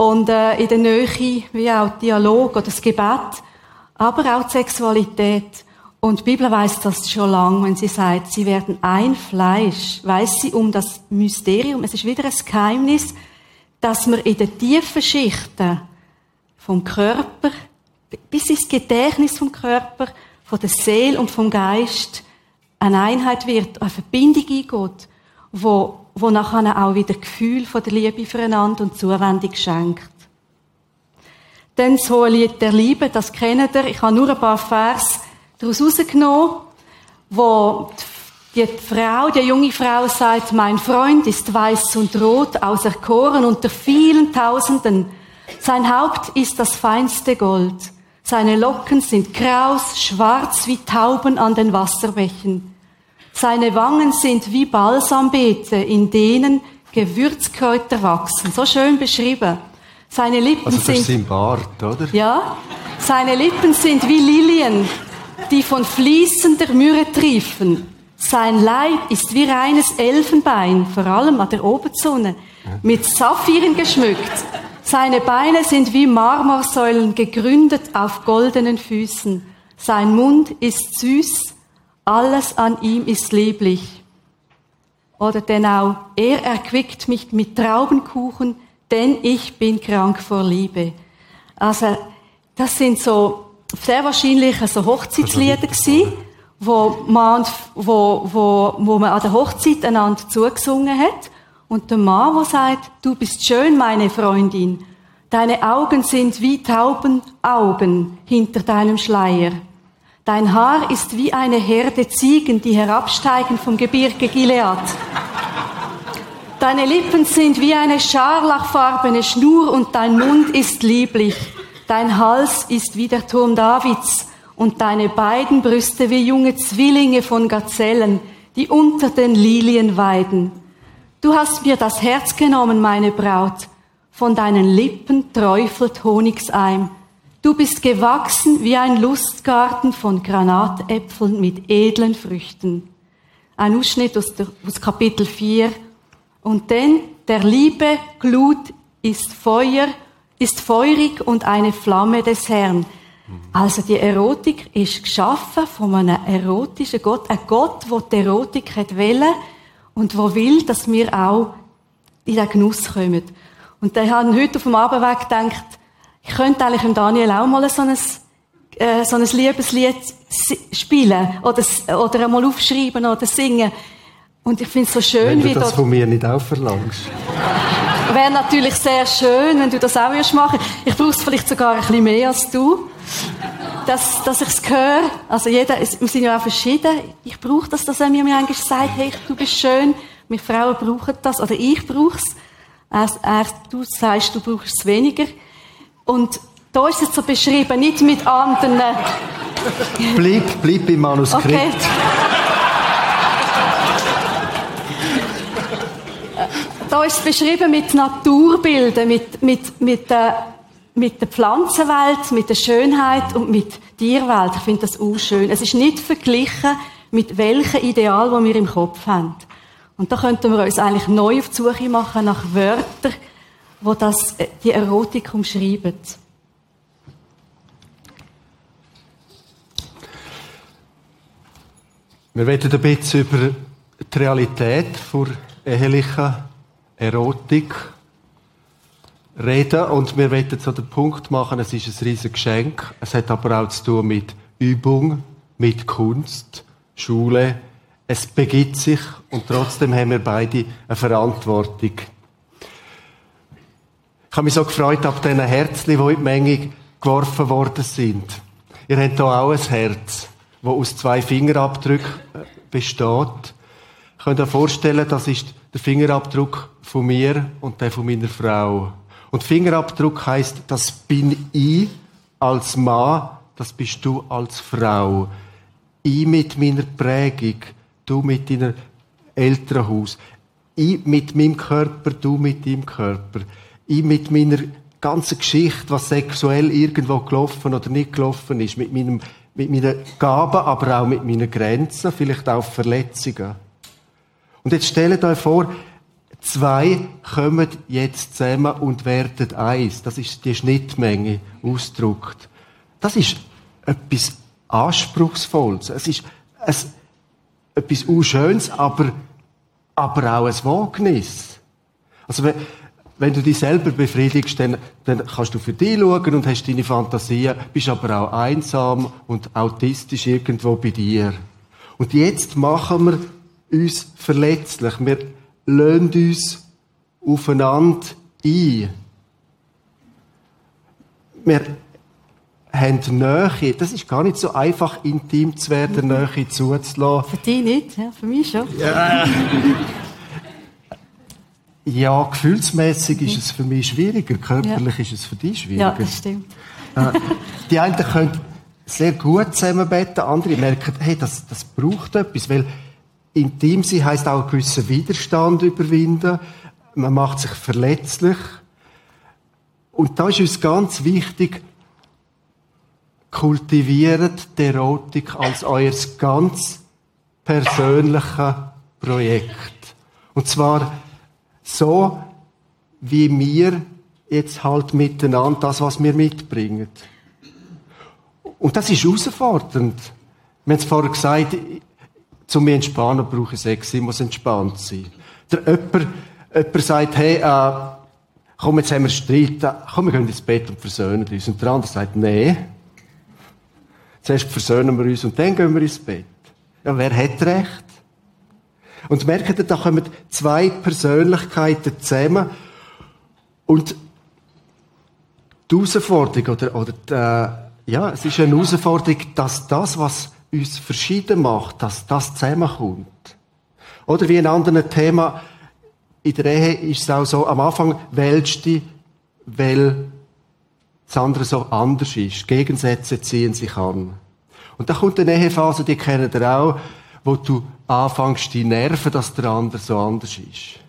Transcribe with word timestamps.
und 0.00 0.30
äh, 0.30 0.54
in 0.54 0.66
der 0.66 0.78
Nähe, 0.78 1.42
wie 1.52 1.70
auch 1.70 1.98
Dialog 1.98 2.52
oder 2.52 2.62
das 2.62 2.80
Gebet. 2.80 3.42
Aber 3.96 4.34
auch 4.34 4.44
die 4.44 4.52
Sexualität. 4.52 5.62
Und 6.00 6.20
die 6.20 6.24
Bibel 6.24 6.50
weiß 6.50 6.80
das 6.80 7.10
schon 7.10 7.30
lange, 7.30 7.62
wenn 7.64 7.76
sie 7.76 7.86
sagt, 7.86 8.32
sie 8.32 8.46
werden 8.46 8.78
ein 8.80 9.14
Fleisch, 9.14 10.00
weiß 10.02 10.36
sie 10.40 10.52
um 10.52 10.72
das 10.72 11.02
Mysterium. 11.10 11.84
Es 11.84 11.92
ist 11.92 12.06
wieder 12.06 12.24
ein 12.24 12.32
Geheimnis, 12.46 13.14
dass 13.82 14.06
man 14.06 14.20
in 14.20 14.38
den 14.38 14.56
tiefen 14.56 15.02
Schichten 15.02 15.82
vom 16.56 16.82
Körper 16.82 17.50
bis 18.30 18.48
ins 18.48 18.66
Gedächtnis 18.66 19.36
vom 19.36 19.52
Körper, 19.52 20.06
von 20.44 20.58
der 20.60 20.70
Seele 20.70 21.20
und 21.20 21.30
vom 21.30 21.50
Geist 21.50 22.24
eine 22.78 23.02
Einheit 23.02 23.46
wird, 23.46 23.82
eine 23.82 23.90
Verbindung 23.90 24.46
eingeht, 24.48 25.08
wo, 25.52 25.99
wo 26.14 26.30
nachher 26.30 26.84
auch 26.84 26.94
wieder 26.94 27.14
Gefühl 27.14 27.66
von 27.66 27.82
der 27.82 27.92
Liebe 27.92 28.26
füreinander 28.26 28.84
und 28.84 28.96
Zuwendung 28.96 29.54
schenkt. 29.54 30.10
Dann 31.76 31.96
das 31.96 32.10
hohe 32.10 32.28
Lied 32.28 32.60
der 32.60 32.72
Liebe, 32.72 33.08
das 33.08 33.32
kennt 33.32 33.74
ihr. 33.74 33.86
Ich 33.86 34.02
habe 34.02 34.14
nur 34.14 34.28
ein 34.28 34.38
paar 34.38 34.58
Vers 34.58 35.20
daraus 35.58 35.80
rausgenommen, 35.80 36.56
wo 37.30 37.90
die 38.54 38.66
Frau, 38.66 39.30
die 39.30 39.40
junge 39.40 39.70
Frau 39.70 40.08
sagt, 40.08 40.52
mein 40.52 40.78
Freund 40.78 41.26
ist 41.26 41.54
weiß 41.54 41.96
und 41.96 42.20
rot, 42.20 42.62
auserkoren 42.62 43.44
unter 43.44 43.70
vielen 43.70 44.32
Tausenden. 44.32 45.06
Sein 45.60 45.88
Haupt 45.88 46.36
ist 46.36 46.58
das 46.58 46.74
feinste 46.74 47.36
Gold. 47.36 47.92
Seine 48.22 48.56
Locken 48.56 49.00
sind 49.00 49.32
kraus, 49.32 50.00
schwarz 50.00 50.66
wie 50.66 50.78
Tauben 50.78 51.38
an 51.38 51.54
den 51.54 51.72
Wasserbächen. 51.72 52.74
Seine 53.32 53.74
Wangen 53.74 54.12
sind 54.12 54.52
wie 54.52 54.66
Balsambeete, 54.66 55.76
in 55.76 56.10
denen 56.10 56.60
Gewürzkräuter 56.92 58.02
wachsen. 58.02 58.52
So 58.52 58.66
schön 58.66 58.98
beschrieben. 58.98 59.58
Seine 60.08 60.40
Lippen 60.40 60.66
also 60.66 60.78
das 60.78 60.86
sind. 60.86 61.06
Sein 61.06 61.24
Bart, 61.24 61.82
oder? 61.82 62.08
Ja. 62.12 62.56
Seine 62.98 63.36
Lippen 63.36 63.72
sind 63.72 64.06
wie 64.08 64.18
Lilien, 64.18 64.88
die 65.50 65.62
von 65.62 65.84
fließender 65.84 66.72
Myrrhe 66.72 67.10
triefen. 67.12 67.86
Sein 68.16 68.62
Leib 68.62 69.10
ist 69.10 69.32
wie 69.32 69.44
reines 69.44 69.92
Elfenbein, 69.96 70.86
vor 70.86 71.06
allem 71.06 71.40
an 71.40 71.48
der 71.48 71.64
Oberzunge, 71.64 72.34
mit 72.82 73.04
Saphiren 73.04 73.74
geschmückt. 73.74 74.44
Seine 74.82 75.20
Beine 75.20 75.64
sind 75.64 75.92
wie 75.94 76.06
Marmorsäulen 76.06 77.14
gegründet 77.14 77.94
auf 77.94 78.24
goldenen 78.24 78.76
Füßen. 78.76 79.42
Sein 79.76 80.14
Mund 80.14 80.50
ist 80.60 81.00
süß, 81.00 81.54
alles 82.04 82.56
an 82.58 82.80
ihm 82.82 83.06
ist 83.06 83.32
lieblich. 83.32 84.02
Oder 85.18 85.40
denn 85.40 85.66
auch, 85.66 85.96
er 86.16 86.42
erquickt 86.44 87.08
mich 87.08 87.32
mit 87.32 87.56
Traubenkuchen, 87.56 88.56
denn 88.90 89.18
ich 89.22 89.58
bin 89.58 89.80
krank 89.80 90.20
vor 90.20 90.42
Liebe. 90.42 90.92
Also, 91.56 91.96
das 92.56 92.76
sind 92.76 92.98
so 92.98 93.50
sehr 93.80 94.02
wahrscheinlich 94.02 94.56
so 94.66 94.84
Hochzeitslieder 94.84 95.58
gewesen, 95.58 96.12
wo 96.58 97.04
man, 97.06 97.44
wo, 97.74 98.28
wo, 98.32 98.74
wo 98.78 98.98
man 98.98 99.12
an 99.12 99.20
der 99.20 99.32
Hochzeit 99.32 99.84
einander 99.84 100.28
zugesungen 100.28 100.98
hat. 100.98 101.30
Und 101.68 101.90
der 101.90 101.98
Mann, 101.98 102.34
der 102.34 102.44
sagt, 102.44 102.90
du 103.02 103.14
bist 103.14 103.46
schön, 103.46 103.76
meine 103.78 104.10
Freundin. 104.10 104.84
Deine 105.30 105.62
Augen 105.62 106.02
sind 106.02 106.40
wie 106.40 106.62
Taubenaugen 106.62 108.18
hinter 108.24 108.60
deinem 108.60 108.98
Schleier. 108.98 109.52
Dein 110.32 110.54
Haar 110.54 110.92
ist 110.92 111.16
wie 111.16 111.32
eine 111.32 111.56
Herde 111.56 112.06
Ziegen, 112.06 112.60
die 112.60 112.76
herabsteigen 112.76 113.58
vom 113.58 113.76
Gebirge 113.76 114.28
Gilead. 114.28 114.78
Deine 116.60 116.86
Lippen 116.86 117.24
sind 117.24 117.60
wie 117.60 117.74
eine 117.74 117.98
scharlachfarbene 117.98 119.24
Schnur 119.24 119.72
und 119.72 119.92
dein 119.92 120.16
Mund 120.16 120.50
ist 120.50 120.84
lieblich. 120.84 121.34
Dein 121.88 122.16
Hals 122.16 122.66
ist 122.68 122.96
wie 122.96 123.08
der 123.08 123.26
Turm 123.26 123.56
Davids 123.56 124.28
und 124.54 124.80
deine 124.80 125.08
beiden 125.08 125.62
Brüste 125.62 126.10
wie 126.10 126.22
junge 126.22 126.54
Zwillinge 126.54 127.22
von 127.22 127.48
Gazellen, 127.48 128.20
die 128.54 128.68
unter 128.68 129.10
den 129.10 129.34
Lilien 129.34 129.96
weiden. 129.96 130.52
Du 131.20 131.34
hast 131.34 131.66
mir 131.66 131.76
das 131.76 132.02
Herz 132.02 132.36
genommen, 132.36 132.80
meine 132.80 133.10
Braut, 133.10 133.66
von 134.12 134.36
deinen 134.36 134.76
Lippen 134.76 135.32
träufelt 135.32 136.04
Honigseim. 136.04 136.88
Du 137.42 137.54
bist 137.54 137.80
gewachsen 137.80 138.62
wie 138.62 138.76
ein 138.76 139.00
Lustgarten 139.00 139.94
von 139.94 140.22
Granatäpfeln 140.22 141.40
mit 141.40 141.70
edlen 141.70 142.14
Früchten. 142.14 142.90
Ein 143.56 143.78
Ausschnitt 143.78 144.18
aus, 144.18 144.34
der, 144.34 144.46
aus 144.66 144.78
Kapitel 144.78 145.24
4. 145.24 145.72
Und 146.42 146.70
denn 146.70 147.00
der 147.26 147.38
Liebe 147.38 147.98
Glut 148.18 148.74
ist 149.00 149.32
Feuer, 149.32 149.88
ist 150.38 150.60
feurig 150.60 151.26
und 151.26 151.46
eine 151.46 151.72
Flamme 151.72 152.22
des 152.22 152.46
Herrn. 152.50 152.84
Also 153.54 153.80
die 153.80 153.98
Erotik 153.98 154.76
ist 154.76 155.02
geschaffen 155.02 155.66
von 155.66 155.94
einem 155.94 156.18
erotischen 156.26 157.00
Gott, 157.00 157.30
ein 157.30 157.38
Gott, 157.46 157.86
der 157.90 158.00
die 158.00 158.16
Erotik 158.16 158.76
hat 158.76 158.92
und 159.94 160.14
wo 160.14 160.34
will, 160.34 160.62
dass 160.64 160.92
wir 160.92 161.14
auch 161.14 161.54
in 162.26 162.36
den 162.36 162.48
Genuss 162.50 162.92
kommen. 162.92 163.22
Und 163.80 163.96
dann 163.96 164.10
haben 164.10 164.34
heute 164.34 164.58
auf 164.58 164.64
dem 164.64 164.74
Abendweg 164.74 165.20
gedacht, 165.20 165.79
ich 166.22 166.34
könnte 166.34 166.64
eigentlich 166.64 166.84
im 166.84 166.94
Daniel 166.94 167.30
auch 167.30 167.46
mal 167.46 167.68
so 167.68 167.82
ein, 167.82 167.96
äh, 168.76 169.04
so 169.04 169.16
ein 169.16 169.24
Liebeslied 169.24 169.96
spielen 170.72 171.38
oder, 171.42 171.62
oder 171.98 172.24
einmal 172.24 172.44
aufschreiben 172.44 173.04
oder 173.04 173.26
singen. 173.26 173.72
Und 174.42 174.60
ich 174.60 174.68
finde 174.68 174.88
es 174.88 174.94
so 174.94 175.00
schön, 175.00 175.28
wenn 175.28 175.40
du 175.40 175.48
wie 175.48 175.54
das 175.54 175.64
dort... 175.64 175.74
von 175.76 175.88
mir 175.88 176.06
nicht 176.06 176.24
auch 176.24 176.40
verlangst. 176.40 177.02
Wäre 178.12 178.30
natürlich 178.30 178.74
sehr 178.74 179.06
schön, 179.06 179.60
wenn 179.60 179.70
du 179.70 179.78
das 179.78 179.96
auch 179.96 180.10
würdest 180.10 180.34
machen. 180.34 180.58
Ich 180.84 180.96
brauche 180.96 181.10
es 181.10 181.22
vielleicht 181.22 181.48
sogar 181.48 181.74
ein 181.74 181.80
bisschen 181.80 182.02
mehr 182.02 182.28
als 182.28 182.50
du. 182.50 182.88
Dass, 183.86 184.22
dass 184.24 184.40
ich 184.40 184.48
es 184.48 184.68
höre. 184.68 185.02
Also 185.28 185.48
jeder, 185.48 185.78
wir 185.78 186.08
sind 186.08 186.22
ja 186.22 186.36
auch 186.36 186.42
verschieden. 186.42 186.90
Ich 187.24 187.38
brauche 187.38 187.68
das, 187.68 187.84
dass 187.84 188.00
er 188.00 188.08
mir 188.08 188.24
manchmal 188.24 188.54
sagt, 188.54 188.96
hey, 188.96 189.10
du 189.28 189.34
bist 189.34 189.52
schön. 189.52 189.94
Wir 190.28 190.38
Frauen 190.38 190.76
brauchen 190.76 191.14
das. 191.22 191.40
Oder 191.40 191.54
ich 191.54 191.86
brauche 191.86 192.16
es. 192.16 192.36
Er, 192.90 193.08
er, 193.22 193.46
du 193.70 193.84
sagst, 193.84 194.34
du 194.34 194.40
brauchst 194.40 194.80
es 194.80 194.86
weniger. 194.86 195.24
Und 196.10 196.40
da 196.72 196.88
ist 196.88 197.02
es 197.02 197.14
so 197.14 197.22
beschrieben, 197.22 197.78
nicht 197.78 198.00
mit 198.00 198.26
anderen. 198.26 198.80
Bleib, 200.16 200.42
bleib 200.60 200.88
im 200.88 201.00
Manuskript. 201.02 201.46
Okay. 201.46 201.70
da 206.88 207.04
ist 207.04 207.18
es 207.18 207.24
beschrieben 207.24 207.70
mit 207.70 207.94
Naturbildern, 207.94 209.06
mit, 209.06 209.40
mit, 209.40 209.80
mit, 209.80 210.10
äh, 210.10 210.32
mit 210.96 211.20
der 211.20 211.28
Pflanzenwelt, 211.28 212.32
mit 212.32 212.48
der 212.48 212.56
Schönheit 212.56 213.36
und 213.36 213.48
mit 213.48 213.78
Tierwelt. 213.96 214.56
Ich 214.56 214.62
finde 214.62 214.80
das 214.80 215.00
auch 215.00 215.16
schön. 215.16 215.48
Es 215.48 215.62
ist 215.62 215.74
nicht 215.74 216.00
verglichen 216.00 216.76
mit 217.12 217.38
welchem 217.38 217.82
Ideal, 217.88 218.30
das 218.30 218.42
wir 218.42 218.56
im 218.56 218.66
Kopf 218.66 219.06
haben. 219.06 219.36
Und 219.96 220.10
da 220.10 220.16
könnten 220.16 220.50
wir 220.50 220.64
uns 220.64 220.80
eigentlich 220.80 221.06
neu 221.06 221.38
auf 221.38 221.50
die 221.50 221.54
Suche 221.54 221.88
machen 221.88 222.24
nach 222.24 222.42
Wörtern, 222.52 223.14
wo 223.80 223.94
das, 223.94 224.34
äh, 224.38 224.48
die 224.62 224.72
Erotik 224.72 225.32
umschreiben. 225.34 225.94
Wir 232.32 232.46
werden 232.46 232.72
ein 232.72 232.80
bisschen 232.80 233.20
über 233.22 233.50
die 234.12 234.18
Realität 234.18 234.86
der 235.12 235.74
ehelichen 235.74 236.34
Erotik 236.96 237.74
reden 239.38 239.84
und 239.86 240.16
wir 240.16 240.30
werden 240.30 240.58
so 240.58 240.70
den 240.72 240.86
Punkt 240.86 241.30
machen, 241.30 241.58
es 241.58 241.72
ist 241.72 241.86
ein 241.88 242.04
riesiges 242.04 242.32
Geschenk. 242.32 242.94
Es 243.00 243.14
hat 243.14 243.30
aber 243.30 243.60
auch 243.60 243.68
zu 243.68 243.84
tun 243.84 244.06
mit 244.06 244.34
Übung, 244.58 245.24
mit 245.58 245.86
Kunst, 245.86 246.64
Schule. 246.94 247.60
Es 248.06 248.26
begibt 248.26 248.76
sich 248.76 249.00
und 249.30 249.46
trotzdem 249.46 249.94
haben 249.94 250.10
wir 250.10 250.18
beide 250.18 250.64
eine 250.88 250.96
Verantwortung. 250.96 251.92
Ich 254.32 254.36
habe 254.36 254.44
mich 254.44 254.54
so 254.54 254.64
gefreut 254.64 255.04
ab 255.04 255.20
diesen 255.22 255.40
Herzchen, 255.40 255.96
die 255.96 256.12
in 256.12 256.16
die 256.16 256.22
Menge 256.22 256.68
geworfen 257.00 257.48
worden 257.48 257.82
sind. 257.82 258.40
Ihr 258.86 258.96
habt 258.96 259.16
hier 259.16 259.24
auch 259.24 259.50
ein 259.50 259.58
Herz, 259.58 260.28
das 260.62 260.72
aus 260.72 260.96
zwei 260.96 261.20
Fingerabdrücken 261.20 262.06
äh, 262.34 262.44
besteht. 262.70 263.54
Ich 264.16 264.24
könnt 264.24 264.38
euch 264.38 264.48
vorstellen, 264.48 265.04
das 265.08 265.26
ist 265.26 265.52
der 265.74 265.80
Fingerabdruck 265.80 266.70
von 266.80 267.06
mir 267.06 267.50
und 267.60 267.80
der 267.80 267.90
von 267.90 268.06
meiner 268.06 268.28
Frau. 268.28 268.92
Und 269.32 269.42
Fingerabdruck 269.42 270.24
heißt, 270.24 270.62
das 270.68 270.92
bin 270.92 271.48
ich 271.50 271.88
als 272.38 272.76
Mann, 272.76 273.30
das 273.56 273.72
bist 273.72 274.04
du 274.04 274.24
als 274.28 274.60
Frau. 274.60 275.26
Ich 276.04 276.24
mit 276.24 276.56
meiner 276.56 276.84
Prägung, 276.84 277.62
du 278.06 278.22
mit 278.22 278.48
deiner 278.48 278.74
Elternhaus. 279.34 280.18
Ich 280.76 281.04
mit 281.04 281.34
meinem 281.34 281.56
Körper, 281.56 282.12
du 282.12 282.36
mit 282.36 282.64
deinem 282.64 282.86
Körper. 282.86 283.40
Ich 283.90 284.04
mit 284.04 284.30
meiner 284.30 284.58
ganzen 285.00 285.38
Geschichte, 285.38 285.90
was 285.90 286.10
sexuell 286.10 286.70
irgendwo 286.70 287.18
gelaufen 287.18 287.74
oder 287.74 287.90
nicht 287.90 288.12
gelaufen 288.12 288.60
ist, 288.60 288.76
mit 288.76 288.92
meinem, 288.92 289.20
mit 289.56 289.68
meinen 289.68 289.96
Gaben, 290.16 290.58
aber 290.58 291.00
auch 291.00 291.08
mit 291.08 291.24
meinen 291.24 291.50
Grenzen, 291.50 292.12
vielleicht 292.12 292.48
auch 292.48 292.62
Verletzungen. 292.62 293.56
Und 294.62 294.72
jetzt 294.72 294.86
stellt 294.86 295.24
euch 295.24 295.38
vor, 295.40 295.74
zwei 296.40 297.00
kommen 297.34 297.66
jetzt 297.88 298.36
zusammen 298.36 298.74
und 298.74 299.04
werden 299.04 299.56
eins. 299.56 300.02
Das 300.02 300.18
ist 300.18 300.44
die 300.44 300.54
Schnittmenge 300.54 301.40
ausgedrückt. 301.60 302.48
Das 303.00 303.16
ist 303.16 303.38
etwas 303.86 304.36
Anspruchsvolles. 304.68 305.90
Es 305.90 306.06
ist 306.06 306.22
ein, 306.60 306.76
etwas 307.74 308.04
Unschönes, 308.04 308.70
aber, 308.70 309.10
aber 309.96 310.38
auch 310.38 310.46
ein 310.46 310.64
Wagnis. 310.64 311.58
Also, 312.28 312.44
wenn, 312.44 312.54
wenn 313.20 313.34
du 313.34 313.42
dich 313.42 313.58
selber 313.58 313.90
befriedigst, 313.90 314.58
dann, 314.58 314.78
dann 315.04 315.26
kannst 315.26 315.54
du 315.54 315.58
für 315.58 315.74
dich 315.74 315.98
schauen 315.98 316.34
und 316.34 316.46
hast 316.46 316.66
deine 316.66 316.82
Fantasien, 316.82 317.54
bist 317.70 317.90
aber 317.90 318.18
auch 318.18 318.32
einsam 318.32 319.12
und 319.26 319.54
autistisch 319.54 320.26
irgendwo 320.26 320.76
bei 320.76 320.90
dir. 320.90 321.34
Und 321.98 322.14
jetzt 322.14 322.56
machen 322.56 323.04
wir 323.04 323.18
uns 323.78 324.06
verletzlich. 324.16 324.94
Wir 325.00 325.18
lassen 325.66 326.10
uns 326.14 326.66
aufeinander 327.20 328.06
ein. 328.42 328.88
Wir 331.44 331.60
haben 332.72 333.18
Nähe. 333.18 333.74
Das 333.74 333.92
ist 333.92 334.08
gar 334.08 334.22
nicht 334.22 334.38
so 334.38 334.54
einfach, 334.54 335.04
intim 335.04 335.54
zu 335.58 335.68
werden, 335.68 336.08
Nähe 336.08 336.48
zuzulassen. 336.48 337.30
Für 337.30 337.36
dich 337.36 337.62
nicht, 337.62 337.98
ja, 337.98 338.10
für 338.18 338.24
mich 338.24 338.50
schon. 338.50 338.66
Ja. 338.78 339.26
Ja, 341.92 342.22
gefühlsmäßig 342.24 343.22
ist 343.22 343.38
es 343.38 343.50
für 343.50 343.64
mich 343.64 343.88
schwieriger, 343.88 344.36
körperlich 344.36 344.98
ja. 344.98 345.02
ist 345.02 345.12
es 345.12 345.24
für 345.24 345.36
dich 345.36 345.60
schwieriger. 345.60 345.92
Ja, 345.92 345.96
das 345.98 346.18
stimmt. 346.18 346.46
Äh, 346.94 347.12
die 347.70 347.80
einen 347.80 347.96
können 347.96 348.32
sehr 348.86 349.12
gut 349.12 349.54
zusammenbeten, 349.54 350.22
andere 350.24 350.56
merken, 350.56 350.94
hey, 350.98 351.16
das, 351.16 351.46
das 351.46 351.64
braucht 351.64 352.16
etwas, 352.16 352.48
weil 352.48 352.66
intim 353.34 353.82
sein 353.82 354.04
heisst 354.04 354.26
auch 354.26 354.42
einen 354.42 354.50
gewissen 354.50 354.88
Widerstand 354.88 355.62
überwinden, 355.62 356.38
man 356.94 357.14
macht 357.14 357.40
sich 357.40 357.50
verletzlich. 357.50 358.36
Und 359.92 360.18
da 360.18 360.28
ist 360.28 360.40
uns 360.40 360.60
ganz 360.60 361.04
wichtig, 361.04 361.62
kultiviert 363.30 364.48
die 364.58 364.64
Erotik 364.64 365.36
als 365.36 365.62
euer 365.62 365.92
ganz 366.18 366.80
persönliches 367.44 368.54
Projekt. 369.00 369.94
Und 370.34 370.48
zwar 370.48 370.92
so, 371.76 372.18
wie 373.00 373.30
wir 373.38 373.80
jetzt 374.28 374.62
halt 374.62 374.94
miteinander 374.94 375.60
das, 375.60 375.80
was 375.80 376.02
wir 376.02 376.12
mitbringen. 376.12 376.88
Und 378.58 378.76
das 378.76 378.90
ist 378.90 379.02
herausfordernd. 379.02 379.98
Wir 380.64 380.74
haben 380.74 380.80
es 380.80 380.84
vorher 380.84 381.10
gesagt, 381.10 381.56
zum 382.46 382.68
entspannen 382.68 383.26
brauche 383.26 383.54
ich 383.54 383.60
Sex, 383.60 383.94
ich 383.94 384.00
muss 384.00 384.20
entspannt 384.20 384.78
sein. 384.78 385.06
Der 385.50 385.60
jemand, 385.60 386.08
jemand 386.54 386.82
sagt, 386.82 387.16
hey, 387.16 387.36
äh, 387.36 387.72
komm, 388.56 388.78
jetzt 388.78 388.92
haben 388.92 389.04
wir 389.04 389.08
Streit, 389.08 389.76
komm, 389.94 390.06
wir 390.06 390.12
gehen 390.12 390.28
ins 390.28 390.40
Bett 390.40 390.68
und 390.68 390.78
versöhnen 390.78 391.26
uns. 391.26 391.48
Und 391.48 391.60
der 391.60 391.70
andere 391.70 391.90
sagt, 391.90 392.16
nee. 392.16 392.56
Zuerst 394.22 394.48
versöhnen 394.48 394.98
wir 394.98 395.06
uns 395.06 395.24
und 395.24 395.38
dann 395.38 395.56
gehen 395.56 395.74
wir 395.74 395.82
ins 395.82 395.98
Bett. 395.98 396.26
Ja, 396.84 396.96
wer 396.96 397.16
hat 397.16 397.42
recht? 397.42 397.84
Und 399.08 399.26
merkt 399.26 399.58
ihr, 399.58 399.64
da 399.64 399.76
kommen 399.76 400.04
zwei 400.28 400.70
Persönlichkeiten 400.70 401.98
zusammen 402.00 402.50
und 403.66 403.94
die 405.70 405.76
Herausforderung, 405.76 406.54
oder, 406.54 406.74
oder 406.74 406.92
die, 407.86 407.92
ja, 407.92 408.10
es 408.10 408.24
ist 408.24 408.40
eine 408.40 408.54
Herausforderung, 408.54 409.20
dass 409.34 409.66
das, 409.66 409.98
was 409.98 410.32
uns 410.52 410.78
verschieden 410.78 411.42
macht, 411.42 411.82
dass 411.82 412.06
das 412.06 412.34
zusammenkommt. 412.34 413.36
Oder 414.06 414.28
wie 414.28 414.38
ein 414.38 414.46
anderes 414.46 414.88
Thema, 414.90 415.40
in 416.22 416.34
der 416.34 416.44
Ehe 416.46 416.74
ist 416.74 417.02
es 417.02 417.10
auch 417.10 417.24
so, 417.24 417.46
am 417.46 417.60
Anfang 417.60 417.98
wählst 418.10 418.66
du, 418.66 418.82
weil 419.46 420.10
das 421.06 421.16
andere 421.16 421.44
so 421.44 421.62
anders 421.70 422.16
ist. 422.16 422.46
Gegensätze 422.46 423.20
ziehen 423.20 423.54
sich 423.54 423.76
an. 423.76 424.14
Und 424.78 424.90
da 424.90 424.94
kommt 424.94 425.18
eine 425.20 425.34
Ehephase, 425.34 425.84
die 425.84 425.96
kennen 425.96 426.30
ihr 426.32 426.50
auch, 426.50 426.78
wo 427.24 427.36
du 427.36 427.62
anfängst, 427.86 428.54
die 428.54 428.64
Nerven, 428.64 429.12
dass 429.12 429.34
der 429.34 429.46
andere 429.46 429.78
so 429.78 429.98
anders 429.98 430.38
ist. 430.38 430.80